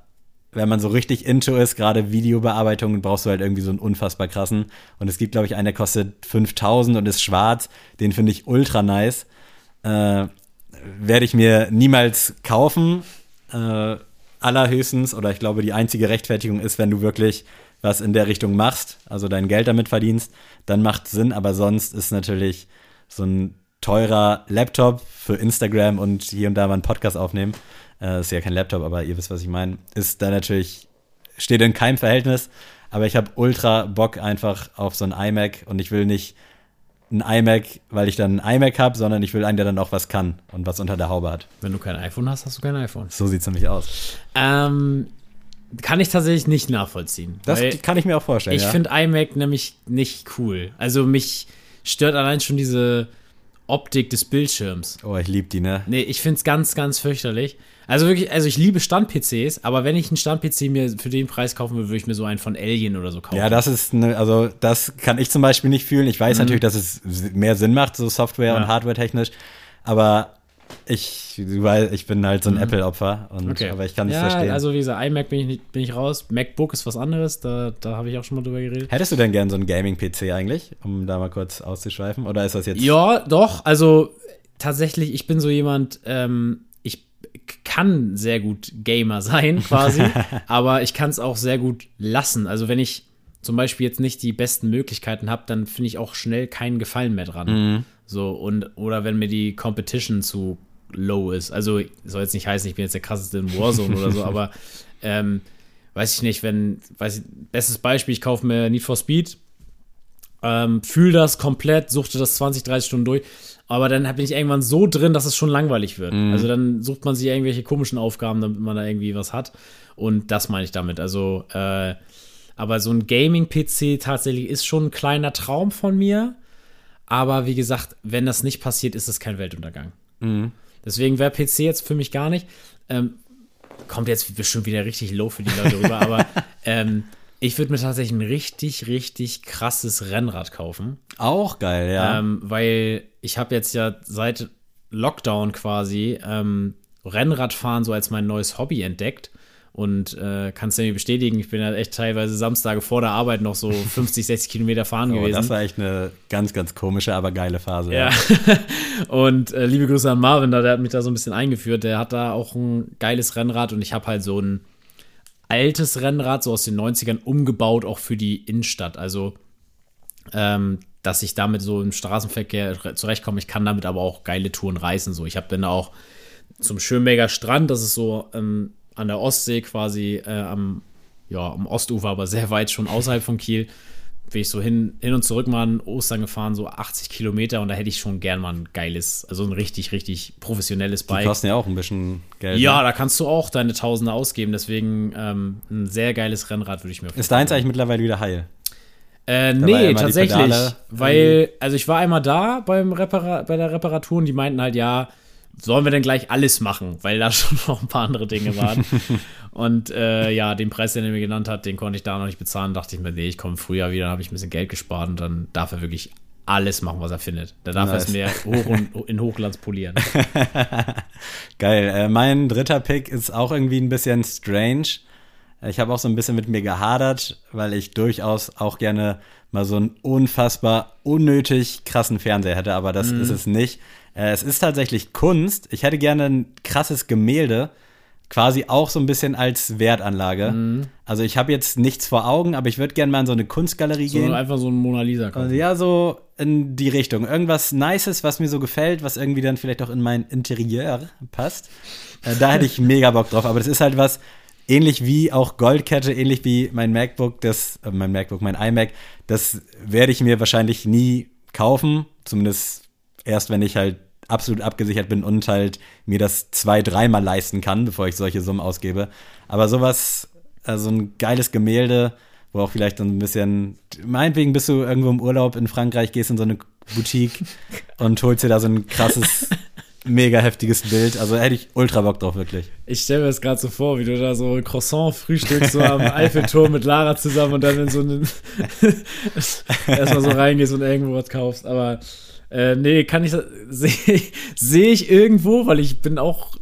[0.52, 4.28] wenn man so richtig into ist, gerade Videobearbeitung, brauchst du halt irgendwie so einen unfassbar
[4.28, 4.66] krassen.
[4.98, 7.70] Und es gibt, glaube ich, einen, der kostet 5000 und ist schwarz.
[8.00, 9.26] Den finde ich ultra nice.
[9.84, 10.28] Äh,
[11.00, 13.04] werde ich mir niemals kaufen.
[13.52, 13.98] Äh,
[14.40, 17.46] allerhöchstens, oder ich glaube, die einzige Rechtfertigung ist, wenn du wirklich
[17.82, 20.32] was in der Richtung machst, also dein Geld damit verdienst,
[20.66, 22.68] dann macht Sinn, aber sonst ist natürlich
[23.08, 27.54] so ein teurer Laptop für Instagram und hier und da mal einen Podcast aufnehmen,
[28.02, 30.88] äh, ist ja kein Laptop, aber ihr wisst, was ich meine, ist da natürlich,
[31.38, 32.50] steht in keinem Verhältnis,
[32.92, 36.36] aber ich habe ultra Bock einfach auf so ein iMac und ich will nicht
[37.12, 39.92] ein iMac, weil ich dann ein iMac habe, sondern ich will einen, der dann auch
[39.92, 41.48] was kann und was unter der Haube hat.
[41.62, 43.08] Wenn du kein iPhone hast, hast du kein iPhone.
[43.10, 44.18] So sieht's nämlich aus.
[44.36, 45.08] Ähm,
[45.82, 47.40] kann ich tatsächlich nicht nachvollziehen.
[47.46, 48.56] Das kann ich mir auch vorstellen.
[48.56, 48.70] ich ja.
[48.70, 50.72] finde iMac nämlich nicht cool.
[50.78, 51.48] Also mich
[51.84, 53.08] stört allein schon diese
[53.70, 54.98] Optik des Bildschirms.
[55.04, 55.84] Oh, ich liebe die, ne?
[55.88, 57.58] Nee, ich finde es ganz, ganz fürchterlich.
[57.88, 61.56] Also wirklich, also ich liebe Stand-PCs, aber wenn ich einen Stand-PC mir für den Preis
[61.56, 63.36] kaufen würde, würde ich mir so einen von Alien oder so kaufen.
[63.38, 66.08] Ja, das ist, ne, also das kann ich zum Beispiel nicht fühlen.
[66.08, 67.02] Ich weiß natürlich, dass es
[67.34, 68.68] mehr Sinn macht, so Software- und Mhm.
[68.68, 68.74] Ja.
[68.74, 69.32] Hardware-technisch,
[69.84, 70.36] aber
[70.86, 73.52] ich, weißt, ich bin halt so ein Apple-Opfer, und Mhm.
[73.52, 73.70] Okay.
[73.70, 74.52] aber ich kann es ja, verstehen.
[74.52, 76.28] also wie gesagt, iMac bin ich, nicht, bin ich raus.
[76.32, 78.92] MacBook ist was anderes, da, da habe ich auch schon mal drüber geredet.
[78.92, 82.26] Hättest du denn gern so einen Gaming-PC eigentlich, um da mal kurz auszuschweifen?
[82.28, 82.82] Oder ist das jetzt.
[82.82, 83.66] Ja, doch.
[83.66, 84.16] Also
[84.58, 87.06] tatsächlich, ich bin so jemand, ähm, ich
[87.64, 90.04] kann sehr gut Gamer sein, quasi,
[90.48, 92.48] aber ich kann es auch sehr gut lassen.
[92.48, 93.06] Also wenn ich
[93.42, 97.16] zum Beispiel jetzt nicht die besten Möglichkeiten habe, dann finde ich auch schnell keinen Gefallen
[97.16, 97.86] mehr dran.
[98.10, 100.58] So, und, oder wenn mir die Competition zu
[100.92, 101.52] low ist.
[101.52, 104.50] Also, soll jetzt nicht heißen, ich bin jetzt der krasseste in Warzone oder so, aber
[105.04, 105.42] ähm,
[105.94, 109.38] weiß ich nicht, wenn, weiß ich, bestes Beispiel, ich kaufe mir Need for Speed,
[110.42, 113.22] ähm, fühle das komplett, suchte das 20, 30 Stunden durch.
[113.68, 116.14] Aber dann bin ich irgendwann so drin, dass es schon langweilig wird.
[116.32, 119.52] Also dann sucht man sich irgendwelche komischen Aufgaben, damit man da irgendwie was hat.
[119.96, 121.00] Und das meine ich damit.
[121.00, 121.94] Also, äh,
[122.56, 126.36] aber so ein Gaming-PC tatsächlich ist schon ein kleiner Traum von mir.
[127.10, 129.92] Aber wie gesagt, wenn das nicht passiert, ist es kein Weltuntergang.
[130.86, 132.48] Deswegen wäre PC jetzt für mich gar nicht.
[132.88, 133.16] Ähm,
[133.88, 136.26] kommt jetzt bestimmt wieder richtig low für die Leute rüber, aber
[136.66, 137.04] ähm,
[137.40, 140.98] ich würde mir tatsächlich ein richtig, richtig krasses Rennrad kaufen.
[141.18, 142.20] Auch geil, ja.
[142.20, 144.50] Ähm, weil ich habe jetzt ja seit
[144.92, 149.32] Lockdown quasi ähm, Rennradfahren so als mein neues Hobby entdeckt.
[149.80, 153.40] Und äh, kannst du mir bestätigen, ich bin ja echt teilweise Samstage vor der Arbeit
[153.40, 155.38] noch so 50, 60 Kilometer fahren oh, gewesen.
[155.38, 157.94] das war echt eine ganz, ganz komische, aber geile Phase.
[157.94, 158.10] Ja.
[159.08, 161.86] und äh, liebe Grüße an Marvin, da, der hat mich da so ein bisschen eingeführt.
[161.86, 164.60] Der hat da auch ein geiles Rennrad und ich habe halt so ein
[165.48, 168.98] altes Rennrad, so aus den 90ern, umgebaut, auch für die Innenstadt.
[168.98, 169.36] Also,
[170.34, 173.40] ähm, dass ich damit so im Straßenverkehr zurechtkomme.
[173.40, 175.14] Ich kann damit aber auch geile Touren reißen.
[175.14, 175.92] So, ich habe dann auch
[176.60, 180.82] zum Schönberger Strand, das ist so ähm, an der Ostsee quasi äh, am,
[181.30, 183.68] ja, am Ostufer, aber sehr weit schon außerhalb von Kiel.
[184.32, 187.68] Bin ich so hin, hin und zurück mal an Ostern gefahren, so 80 Kilometer und
[187.68, 191.26] da hätte ich schon gern mal ein geiles, also ein richtig, richtig professionelles Die Bike.
[191.26, 192.60] kosten ja auch ein bisschen Geld.
[192.60, 192.84] Ja, ne?
[192.84, 194.52] da kannst du auch deine Tausende ausgeben.
[194.52, 198.46] Deswegen ähm, ein sehr geiles Rennrad würde ich mir Ist deins eigentlich mittlerweile wieder heil?
[199.26, 200.32] Äh, nee, die tatsächlich.
[200.38, 204.62] Pedale Weil, also ich war einmal da beim Repara bei der Reparatur und die meinten
[204.62, 205.10] halt, ja,
[205.62, 206.98] sollen wir denn gleich alles machen?
[207.02, 208.86] Weil da schon noch ein paar andere Dinge waren.
[209.52, 212.26] und äh, ja, den Preis, den er mir genannt hat, den konnte ich da noch
[212.26, 212.74] nicht bezahlen.
[212.74, 215.10] Dachte ich mir, nee, ich komme früher wieder, dann habe ich ein bisschen Geld gespart
[215.10, 216.12] und dann darf er wirklich
[216.46, 217.54] alles machen, was er findet.
[217.64, 218.14] Da darf Nice.
[218.16, 219.96] er es mir hoch und in Hochglanz polieren.
[221.60, 221.90] Geil.
[221.90, 224.88] Äh, mein dritter Pick ist auch irgendwie ein bisschen strange.
[225.62, 229.20] Ich habe auch so ein bisschen mit mir gehadert, weil ich durchaus auch gerne
[229.52, 233.80] mal so einen unfassbar unnötig krassen Fernseher hätte, aber das ist es nicht.
[234.16, 235.68] Äh, es ist tatsächlich Kunst.
[235.72, 237.70] Ich hätte gerne ein krasses Gemälde,
[238.30, 240.86] quasi auch so ein bisschen als Wertanlage.
[241.06, 243.46] Also ich habe jetzt nichts vor Augen, aber ich würde gerne mal in so eine
[243.46, 244.34] Kunstgalerie So gehen.
[244.34, 245.46] einfach so ein Mona Lisa kaufen.
[245.46, 247.26] Also ja, so in die Richtung.
[247.28, 251.70] Irgendwas Nices, was mir so gefällt, was irgendwie dann vielleicht auch in mein Interieur passt.
[252.24, 253.46] Äh, da hätte ich mega Bock drauf.
[253.46, 254.20] Aber das ist halt was
[254.68, 258.90] ähnlich wie auch Goldkette, ähnlich wie mein MacBook, das, äh, mein MacBook, mein iMac.
[259.26, 262.06] Das werde ich mir wahrscheinlich nie kaufen.
[262.26, 262.84] Zumindest
[263.30, 267.86] erst, wenn ich halt absolut abgesichert bin und halt mir das zwei, dreimal leisten kann,
[267.86, 269.10] bevor ich solche Summen ausgebe.
[269.48, 270.30] Aber sowas,
[270.64, 272.14] also ein geiles Gemälde,
[272.54, 276.30] wo auch vielleicht so ein bisschen, meinetwegen bist du irgendwo im Urlaub in Frankreich, gehst
[276.30, 276.58] in so eine
[276.96, 277.44] Boutique
[277.98, 279.50] und holst dir da so ein krasses,
[280.06, 281.18] mega heftiges Bild.
[281.18, 282.70] Also hätte ich ultra Bock drauf, wirklich.
[282.86, 285.82] Ich stelle mir das gerade so vor, wie du da so ein Croissant frühstückst, so
[285.82, 288.28] am Eiffelturm mit Lara zusammen und dann in so einen
[289.88, 291.66] erstmal so reingehst und irgendwo was kaufst.
[291.66, 292.00] Aber
[292.50, 293.32] äh, nee, kann ich
[293.70, 294.22] sehe
[294.56, 296.56] seh ich irgendwo, weil ich bin auch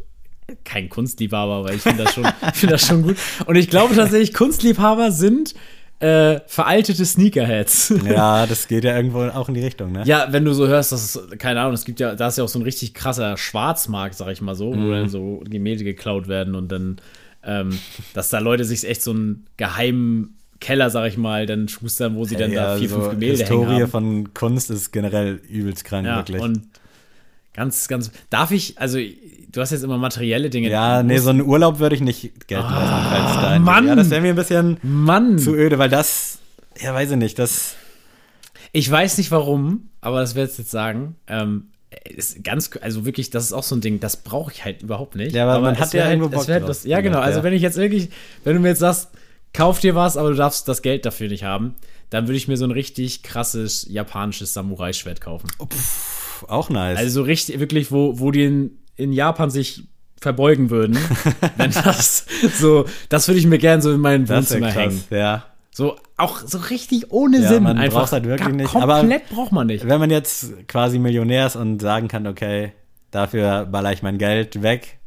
[0.64, 2.24] kein Kunstliebhaber, aber ich finde das schon,
[2.54, 3.16] finde das schon gut.
[3.46, 5.54] Und ich glaube tatsächlich, Kunstliebhaber sind
[6.00, 7.94] äh, veraltete Sneakerheads.
[8.04, 10.02] Ja, das geht ja irgendwo auch in die Richtung, ne?
[10.04, 12.44] Ja, wenn du so hörst, dass es, keine Ahnung, es gibt ja, da ist ja
[12.44, 16.28] auch so ein richtig krasser Schwarzmarkt, sag ich mal so, wo dann so Gemälde geklaut
[16.28, 17.00] werden und dann,
[17.42, 17.78] ähm,
[18.14, 22.24] dass da Leute sich echt so einen geheimen Keller, sag ich mal, dann schustern, wo
[22.24, 23.90] sie dann da vier, fünf Gemälde hängen Historie haben.
[23.90, 26.42] von Kunst ist generell übelst krank, ja, wirklich.
[26.42, 26.62] und
[27.54, 30.68] ganz, ganz, darf ich, also, du hast jetzt immer materielle Dinge.
[30.68, 33.86] ja, nee, so einen Urlaub würde ich nicht gelten lassen, da ein- Mann!
[33.86, 35.38] Ja, das wäre mir ein bisschen Mann!
[35.38, 36.38] zu öde, weil das,
[36.80, 37.74] ja, weiß ich nicht, das
[38.72, 41.16] Ich weiß nicht warum, aber das werde ich jetzt sagen.
[41.26, 41.68] Ähm,
[42.04, 45.16] ist ganz, also wirklich, das ist auch so ein Ding, das brauche ich halt überhaupt
[45.16, 45.34] nicht.
[45.34, 46.66] Ja, aber man es hat ja irgendwo es Bock drauf.
[46.66, 47.18] das- Ja, genau.
[47.20, 47.44] Also Ja.
[47.44, 48.10] wenn ich jetzt wirklich,
[48.44, 49.08] wenn du mir jetzt sagst,
[49.52, 51.74] kauf dir was, aber du darfst das Geld dafür nicht haben,
[52.10, 55.48] dann würde ich mir so ein richtig krasses japanisches Samurai-Schwert kaufen.
[55.70, 56.98] pff, auch nice.
[56.98, 59.84] Also so richtig, wirklich, wo, wo die in, in Japan sich
[60.20, 60.98] verbeugen würden,
[61.56, 62.26] wenn das
[62.58, 65.04] so, das würde ich mir gerne so in mein das wär Wohnzimmer hängen.
[65.10, 65.44] ja.
[65.70, 67.62] So, auch so richtig ohne Ja, Sinn.
[67.62, 69.86] man Einfach braucht's halt wirklich nicht, Komplett aber- braucht man nicht.
[69.86, 72.72] Wenn man jetzt quasi Millionär ist und sagen kann, okay,
[73.12, 74.97] dafür baller ich mein Geld weg.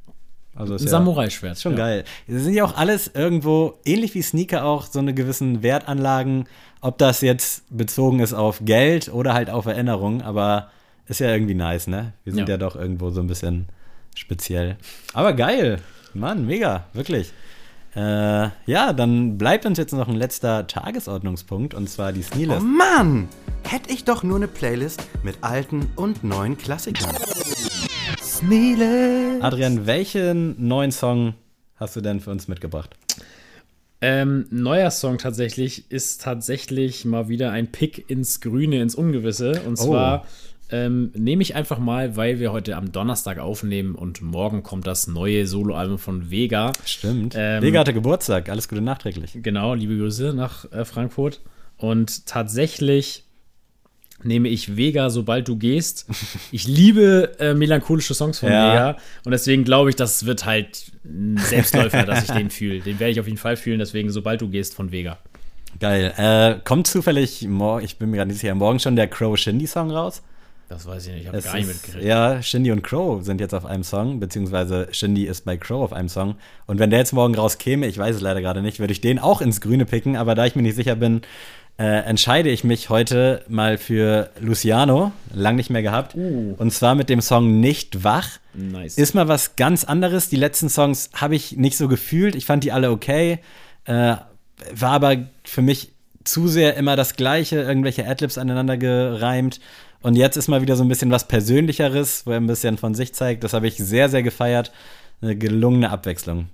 [0.62, 1.60] Also ist Ein ja Samurai-Schwert.
[1.60, 1.78] schon ja.
[1.80, 2.04] geil.
[2.28, 6.46] Das sind ja auch alles irgendwo, ähnlich wie Sneaker auch, so eine gewissen Wertanlagen,
[6.82, 10.70] ob das jetzt bezogen ist auf Geld oder halt auf Erinnerung, aber
[11.08, 12.14] ist ja irgendwie nice, ne?
[12.24, 12.58] Wir sind ja, Ja.
[12.58, 13.68] doch irgendwo so ein bisschen
[14.16, 14.78] speziell.
[15.14, 15.80] Aber geil.
[16.14, 17.32] Mann, mega, wirklich.
[17.96, 22.62] Äh, ja, dann bleibt uns jetzt noch ein letzter Tagesordnungspunkt und zwar die Oh Sneelist.
[22.62, 23.28] Mann!
[23.68, 27.12] Hätte ich doch nur eine Playlist mit alten und neuen Klassikern.
[28.42, 29.38] Sneele!
[29.42, 31.36] Adrian, welchen neuen Song
[31.76, 32.90] hast du denn für uns mitgebracht?
[34.02, 39.62] Ähm, neuer Song tatsächlich ist tatsächlich mal wieder ein Pick ins Grüne, ins Ungewisse.
[39.68, 39.86] Und Oh.
[39.86, 40.26] zwar
[40.72, 45.06] ähm, nehme ich einfach mal, weil wir heute am Donnerstag aufnehmen und morgen kommt das
[45.06, 46.74] neue Soloalbum von Vega.
[46.84, 47.36] Stimmt.
[47.38, 48.50] Ähm, Vega hatte Geburtstag.
[48.50, 49.38] Alles Gute nachträglich.
[49.44, 51.42] Genau, liebe Grüße nach äh, Frankfurt.
[51.78, 53.26] Und tatsächlich
[54.24, 56.08] nehme ich Vega, sobald du gehst.
[56.52, 58.74] Ich liebe äh, melancholische Songs von Ja.
[58.74, 62.80] Vega und deswegen glaube ich, das wird halt ein Selbstläufer, dass ich den fühle.
[62.80, 65.18] Den werde ich auf jeden Fall fühlen, deswegen sobald du gehst von Vega.
[65.80, 66.14] Geil.
[66.18, 69.68] Äh, kommt zufällig, morgen, ich bin mir gerade nicht sicher, morgen schon der Crow Shindy
[69.68, 70.22] Song raus?
[70.72, 72.06] Das weiß ich nicht, ich habe gar nicht mitgekriegt.
[72.06, 75.92] Ja, Shindy und Crow sind jetzt auf einem Song, beziehungsweise Shindy ist bei Crow auf
[75.92, 76.36] einem Song.
[76.66, 79.20] Und wenn der jetzt morgen rauskäme, ich weiß es leider gerade nicht, würde ich den
[79.20, 81.24] auch ins Grüne picken, aber da ich mir nicht sicher bin,
[81.82, 86.14] äh, entscheide ich mich heute mal für Luciano, lang nicht mehr gehabt.
[86.14, 86.54] Uh.
[86.60, 88.30] Und zwar mit dem Song Nicht wach.
[88.54, 89.00] Nice.
[89.00, 90.30] Ist mal was ganz anderes.
[90.30, 92.36] Die letzten Songs habe ich nicht so gefühlt.
[92.36, 93.40] Ich fand die alle okay.
[93.86, 94.16] Äh,
[94.76, 99.60] war aber für mich zu sehr immer das Gleiche, irgendwelche Adlibs aneinander gereimt.
[100.04, 102.94] Und jetzt ist mal wieder so ein bisschen was Persönlicheres, wo er ein bisschen von
[102.94, 103.44] sich zeigt.
[103.44, 104.72] Das habe ich sehr, sehr gefeiert.
[105.20, 106.50] Eine gelungene Abwechslung.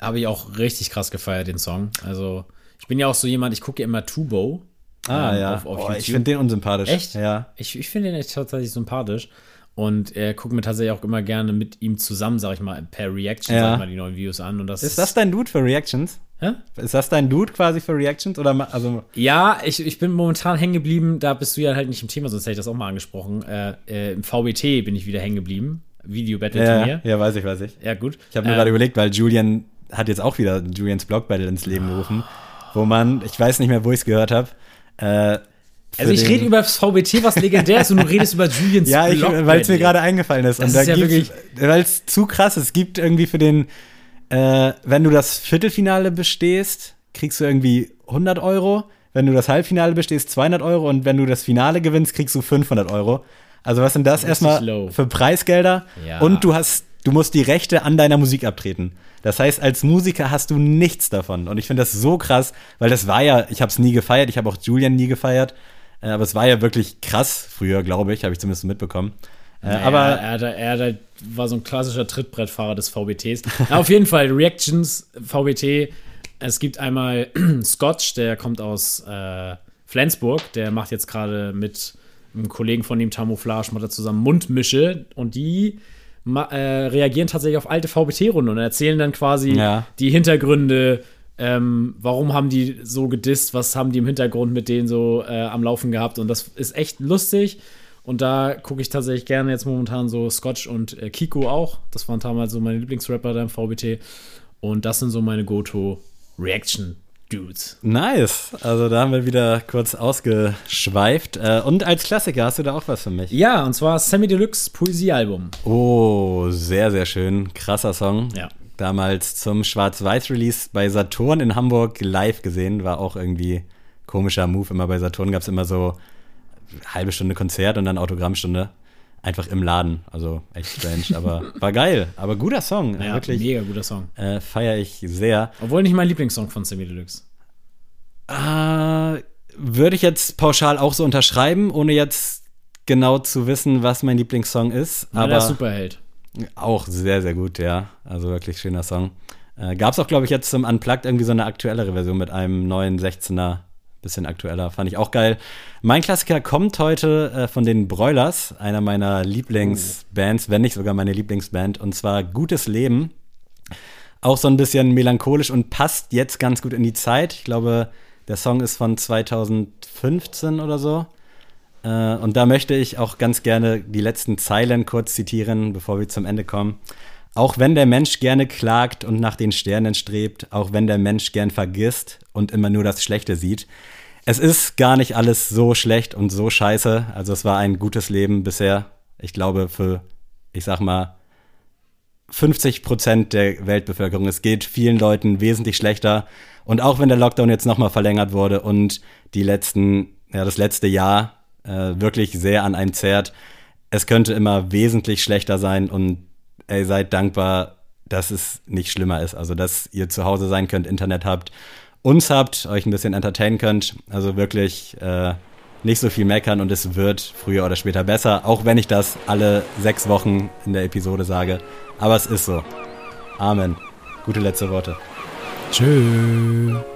[0.00, 1.90] Habe ich auch richtig krass gefeiert, den Song.
[2.04, 2.44] Also,
[2.78, 4.62] ich bin ja auch so jemand, ich gucke ja immer Tubo.
[5.08, 5.54] Ah, ähm, ja.
[5.54, 6.88] Auf, auf oh, ich finde den unsympathisch.
[6.90, 7.14] Echt?
[7.14, 7.46] Ja.
[7.56, 9.28] Ich, ich finde ihn echt tatsächlich sympathisch.
[9.74, 13.14] Und er guckt mir tatsächlich auch immer gerne mit ihm zusammen, sag ich mal, per
[13.14, 13.60] Reaction, Ja.
[13.62, 14.58] sag ich mal, die neuen Videos an.
[14.58, 16.18] Und das Ist das dein Dude für Reactions?
[16.38, 16.52] Hä?
[16.76, 18.38] Ist das dein Dude quasi für Reactions?
[18.38, 22.00] Oder also Ja, ich, ich bin momentan hängen geblieben, da bist du ja halt nicht
[22.02, 23.42] im Thema, sonst hätte ich das auch mal angesprochen.
[23.42, 25.82] Äh, äh, Im VBT bin ich wieder hängen geblieben.
[26.04, 27.00] ja, Video-Battle-Turnier.
[27.04, 27.76] ja, weiß ich, weiß ich.
[27.82, 27.94] Ja.
[27.94, 28.18] gut.
[28.30, 31.46] Ich habe mir Ähm, gerade überlegt, weil Julian hat jetzt auch wieder Julians Blog Battle
[31.48, 32.24] ins Leben gerufen,
[32.76, 34.48] wo man, ich weiß nicht mehr, wo ich es gehört habe.
[34.98, 35.38] Äh,
[35.98, 39.06] Also ich rede über das VBT, was legendär ist, und du redest über Julians Ja,
[39.46, 40.58] weil es mir gerade eingefallen ist.
[40.60, 42.64] Das und da ist ja gibt's- weil es zu krass ist.
[42.64, 43.66] Es gibt irgendwie für den,
[44.28, 48.84] äh, wenn du das Viertelfinale bestehst, kriegst du irgendwie 100 Euro.
[49.14, 50.88] Wenn du das Halbfinale bestehst, 200 Euro.
[50.90, 53.24] Und wenn du das Finale gewinnst, kriegst du 500 Euro.
[53.62, 55.86] Also was sind das Richtig erstmal für Preisgelder?
[56.06, 56.20] Ja.
[56.20, 58.92] Und du hast, du musst die Rechte an deiner Musik abtreten.
[59.22, 61.48] Das heißt, als Musiker hast du nichts davon.
[61.48, 64.28] Und ich finde das so krass, weil das war ja, ich habe es nie gefeiert,
[64.28, 65.54] ich habe auch Julian nie gefeiert.
[66.00, 69.12] Äh, Aber es war ja wirklich krass früher, glaube ich, habe ich zumindest mitbekommen.
[69.62, 73.42] Äh, Naja, aber er, er hat, halt- war so ein klassischer Trittbrettfahrer des VBTs.
[73.70, 75.88] Na, auf jeden Fall, Reactions, VBT.
[76.38, 77.28] Es gibt einmal
[77.64, 80.40] Scotch, der kommt aus äh, Flensburg.
[80.54, 81.94] Der macht jetzt gerade mit
[82.34, 85.06] einem Kollegen von ihm, Tamouflage, macht er zusammen Mundmische.
[85.14, 85.78] Und die
[86.34, 89.86] äh, reagieren tatsächlich auf alte VBT-Runden und erzählen dann quasi Ja.
[89.98, 91.02] die Hintergründe.
[91.38, 93.52] Ähm, warum haben die so gedisst?
[93.54, 96.18] Was haben die im Hintergrund mit denen so äh, am Laufen gehabt?
[96.18, 97.60] Und das ist echt lustig.
[98.02, 101.78] Und da gucke ich tatsächlich gerne jetzt momentan so Scotch und äh, Kiko auch.
[101.90, 103.98] Das waren damals so meine Lieblingsrapper da im VBT.
[104.60, 105.44] Und das sind so meine
[107.30, 107.78] Go-To-Reaction-Dudes.
[107.82, 108.50] nice.
[108.62, 111.36] Also da haben wir wieder kurz ausgeschweift.
[111.36, 113.30] Äh, Und als Klassiker hast du da auch was für mich.
[113.30, 115.50] Ja, und zwar Sammy Deluxe Poesiealbum.
[115.64, 117.52] Oh, sehr, sehr schön.
[117.54, 118.28] Krasser Song.
[118.34, 118.48] Ja.
[118.76, 122.84] Damals zum Schwarz-Weiß-Release bei Saturn in Hamburg live gesehen.
[122.84, 123.64] War auch irgendwie
[124.06, 124.68] komischer Move.
[124.70, 125.94] Immer bei Saturn gab es immer so
[126.94, 128.70] halbe Stunde Konzert und dann Autogrammstunde.
[129.26, 130.00] Einfach im Laden.
[130.10, 132.06] Also echt strange, aber war geil.
[132.16, 133.00] Aber guter Song.
[133.02, 134.08] Ja, Wirklich mega guter Song.
[134.14, 135.50] äh, feiere ich sehr.
[135.60, 137.22] Obwohl nicht mein Lieblingssong von Sammy Deluxe.
[138.28, 139.22] Äh,
[139.58, 142.44] würde ich jetzt pauschal auch so unterschreiben, ohne jetzt
[142.86, 145.08] genau zu wissen, was mein Lieblingssong ist.
[145.12, 145.98] Aber aber der Superheld.
[146.54, 147.88] Auch sehr, sehr gut, ja.
[148.04, 149.10] Also wirklich schöner Song.
[149.56, 152.30] Äh, Gab es auch, glaube ich, jetzt zum Unplugged irgendwie so eine aktuellere Version mit
[152.30, 153.58] einem neuen 16er.
[154.02, 155.38] Bisschen aktueller, fand ich auch geil.
[155.82, 161.12] Mein Klassiker kommt heute äh, von den Broilers, einer meiner Lieblingsbands, wenn nicht sogar meine
[161.12, 163.10] Lieblingsband, und zwar Gutes Leben.
[164.20, 167.32] Auch so ein bisschen melancholisch und passt jetzt ganz gut in die Zeit.
[167.32, 167.90] Ich glaube,
[168.28, 171.06] der Song ist von 2015 oder so.
[171.82, 176.08] Äh, und da möchte ich auch ganz gerne die letzten Zeilen kurz zitieren, bevor wir
[176.08, 176.80] zum Ende kommen.
[177.36, 181.32] Auch wenn der Mensch gerne klagt und nach den Sternen strebt, auch wenn der Mensch
[181.32, 183.66] gern vergisst und immer nur das Schlechte sieht.
[184.24, 187.04] Es ist gar nicht alles so schlecht und so scheiße.
[187.14, 188.86] Also es war ein gutes Leben bisher.
[189.20, 190.00] Ich glaube für,
[190.54, 191.16] ich sag mal,
[192.30, 194.26] 50 Prozent der Weltbevölkerung.
[194.26, 196.26] Es geht vielen Leuten wesentlich schlechter.
[196.64, 199.02] Und auch wenn der Lockdown jetzt nochmal verlängert wurde und
[199.34, 203.34] die letzten, ja, das letzte Jahr äh, wirklich sehr an einem zerrt,
[203.90, 206.25] es könnte immer wesentlich schlechter sein und
[206.66, 207.76] ey, seid dankbar,
[208.08, 209.34] dass es nicht schlimmer ist.
[209.34, 211.50] Also, dass ihr zu Hause sein könnt, Internet habt,
[212.02, 213.96] uns habt, euch ein bisschen entertainen könnt.
[214.10, 215.34] Also wirklich äh,
[215.82, 219.16] nicht so viel meckern und es wird früher oder später besser, auch wenn ich das
[219.26, 221.58] alle sechs Wochen in der Episode sage.
[221.98, 222.62] Aber es ist so.
[223.38, 223.76] Amen.
[224.24, 224.96] Gute letzte Worte.
[225.72, 226.95] Tschüss.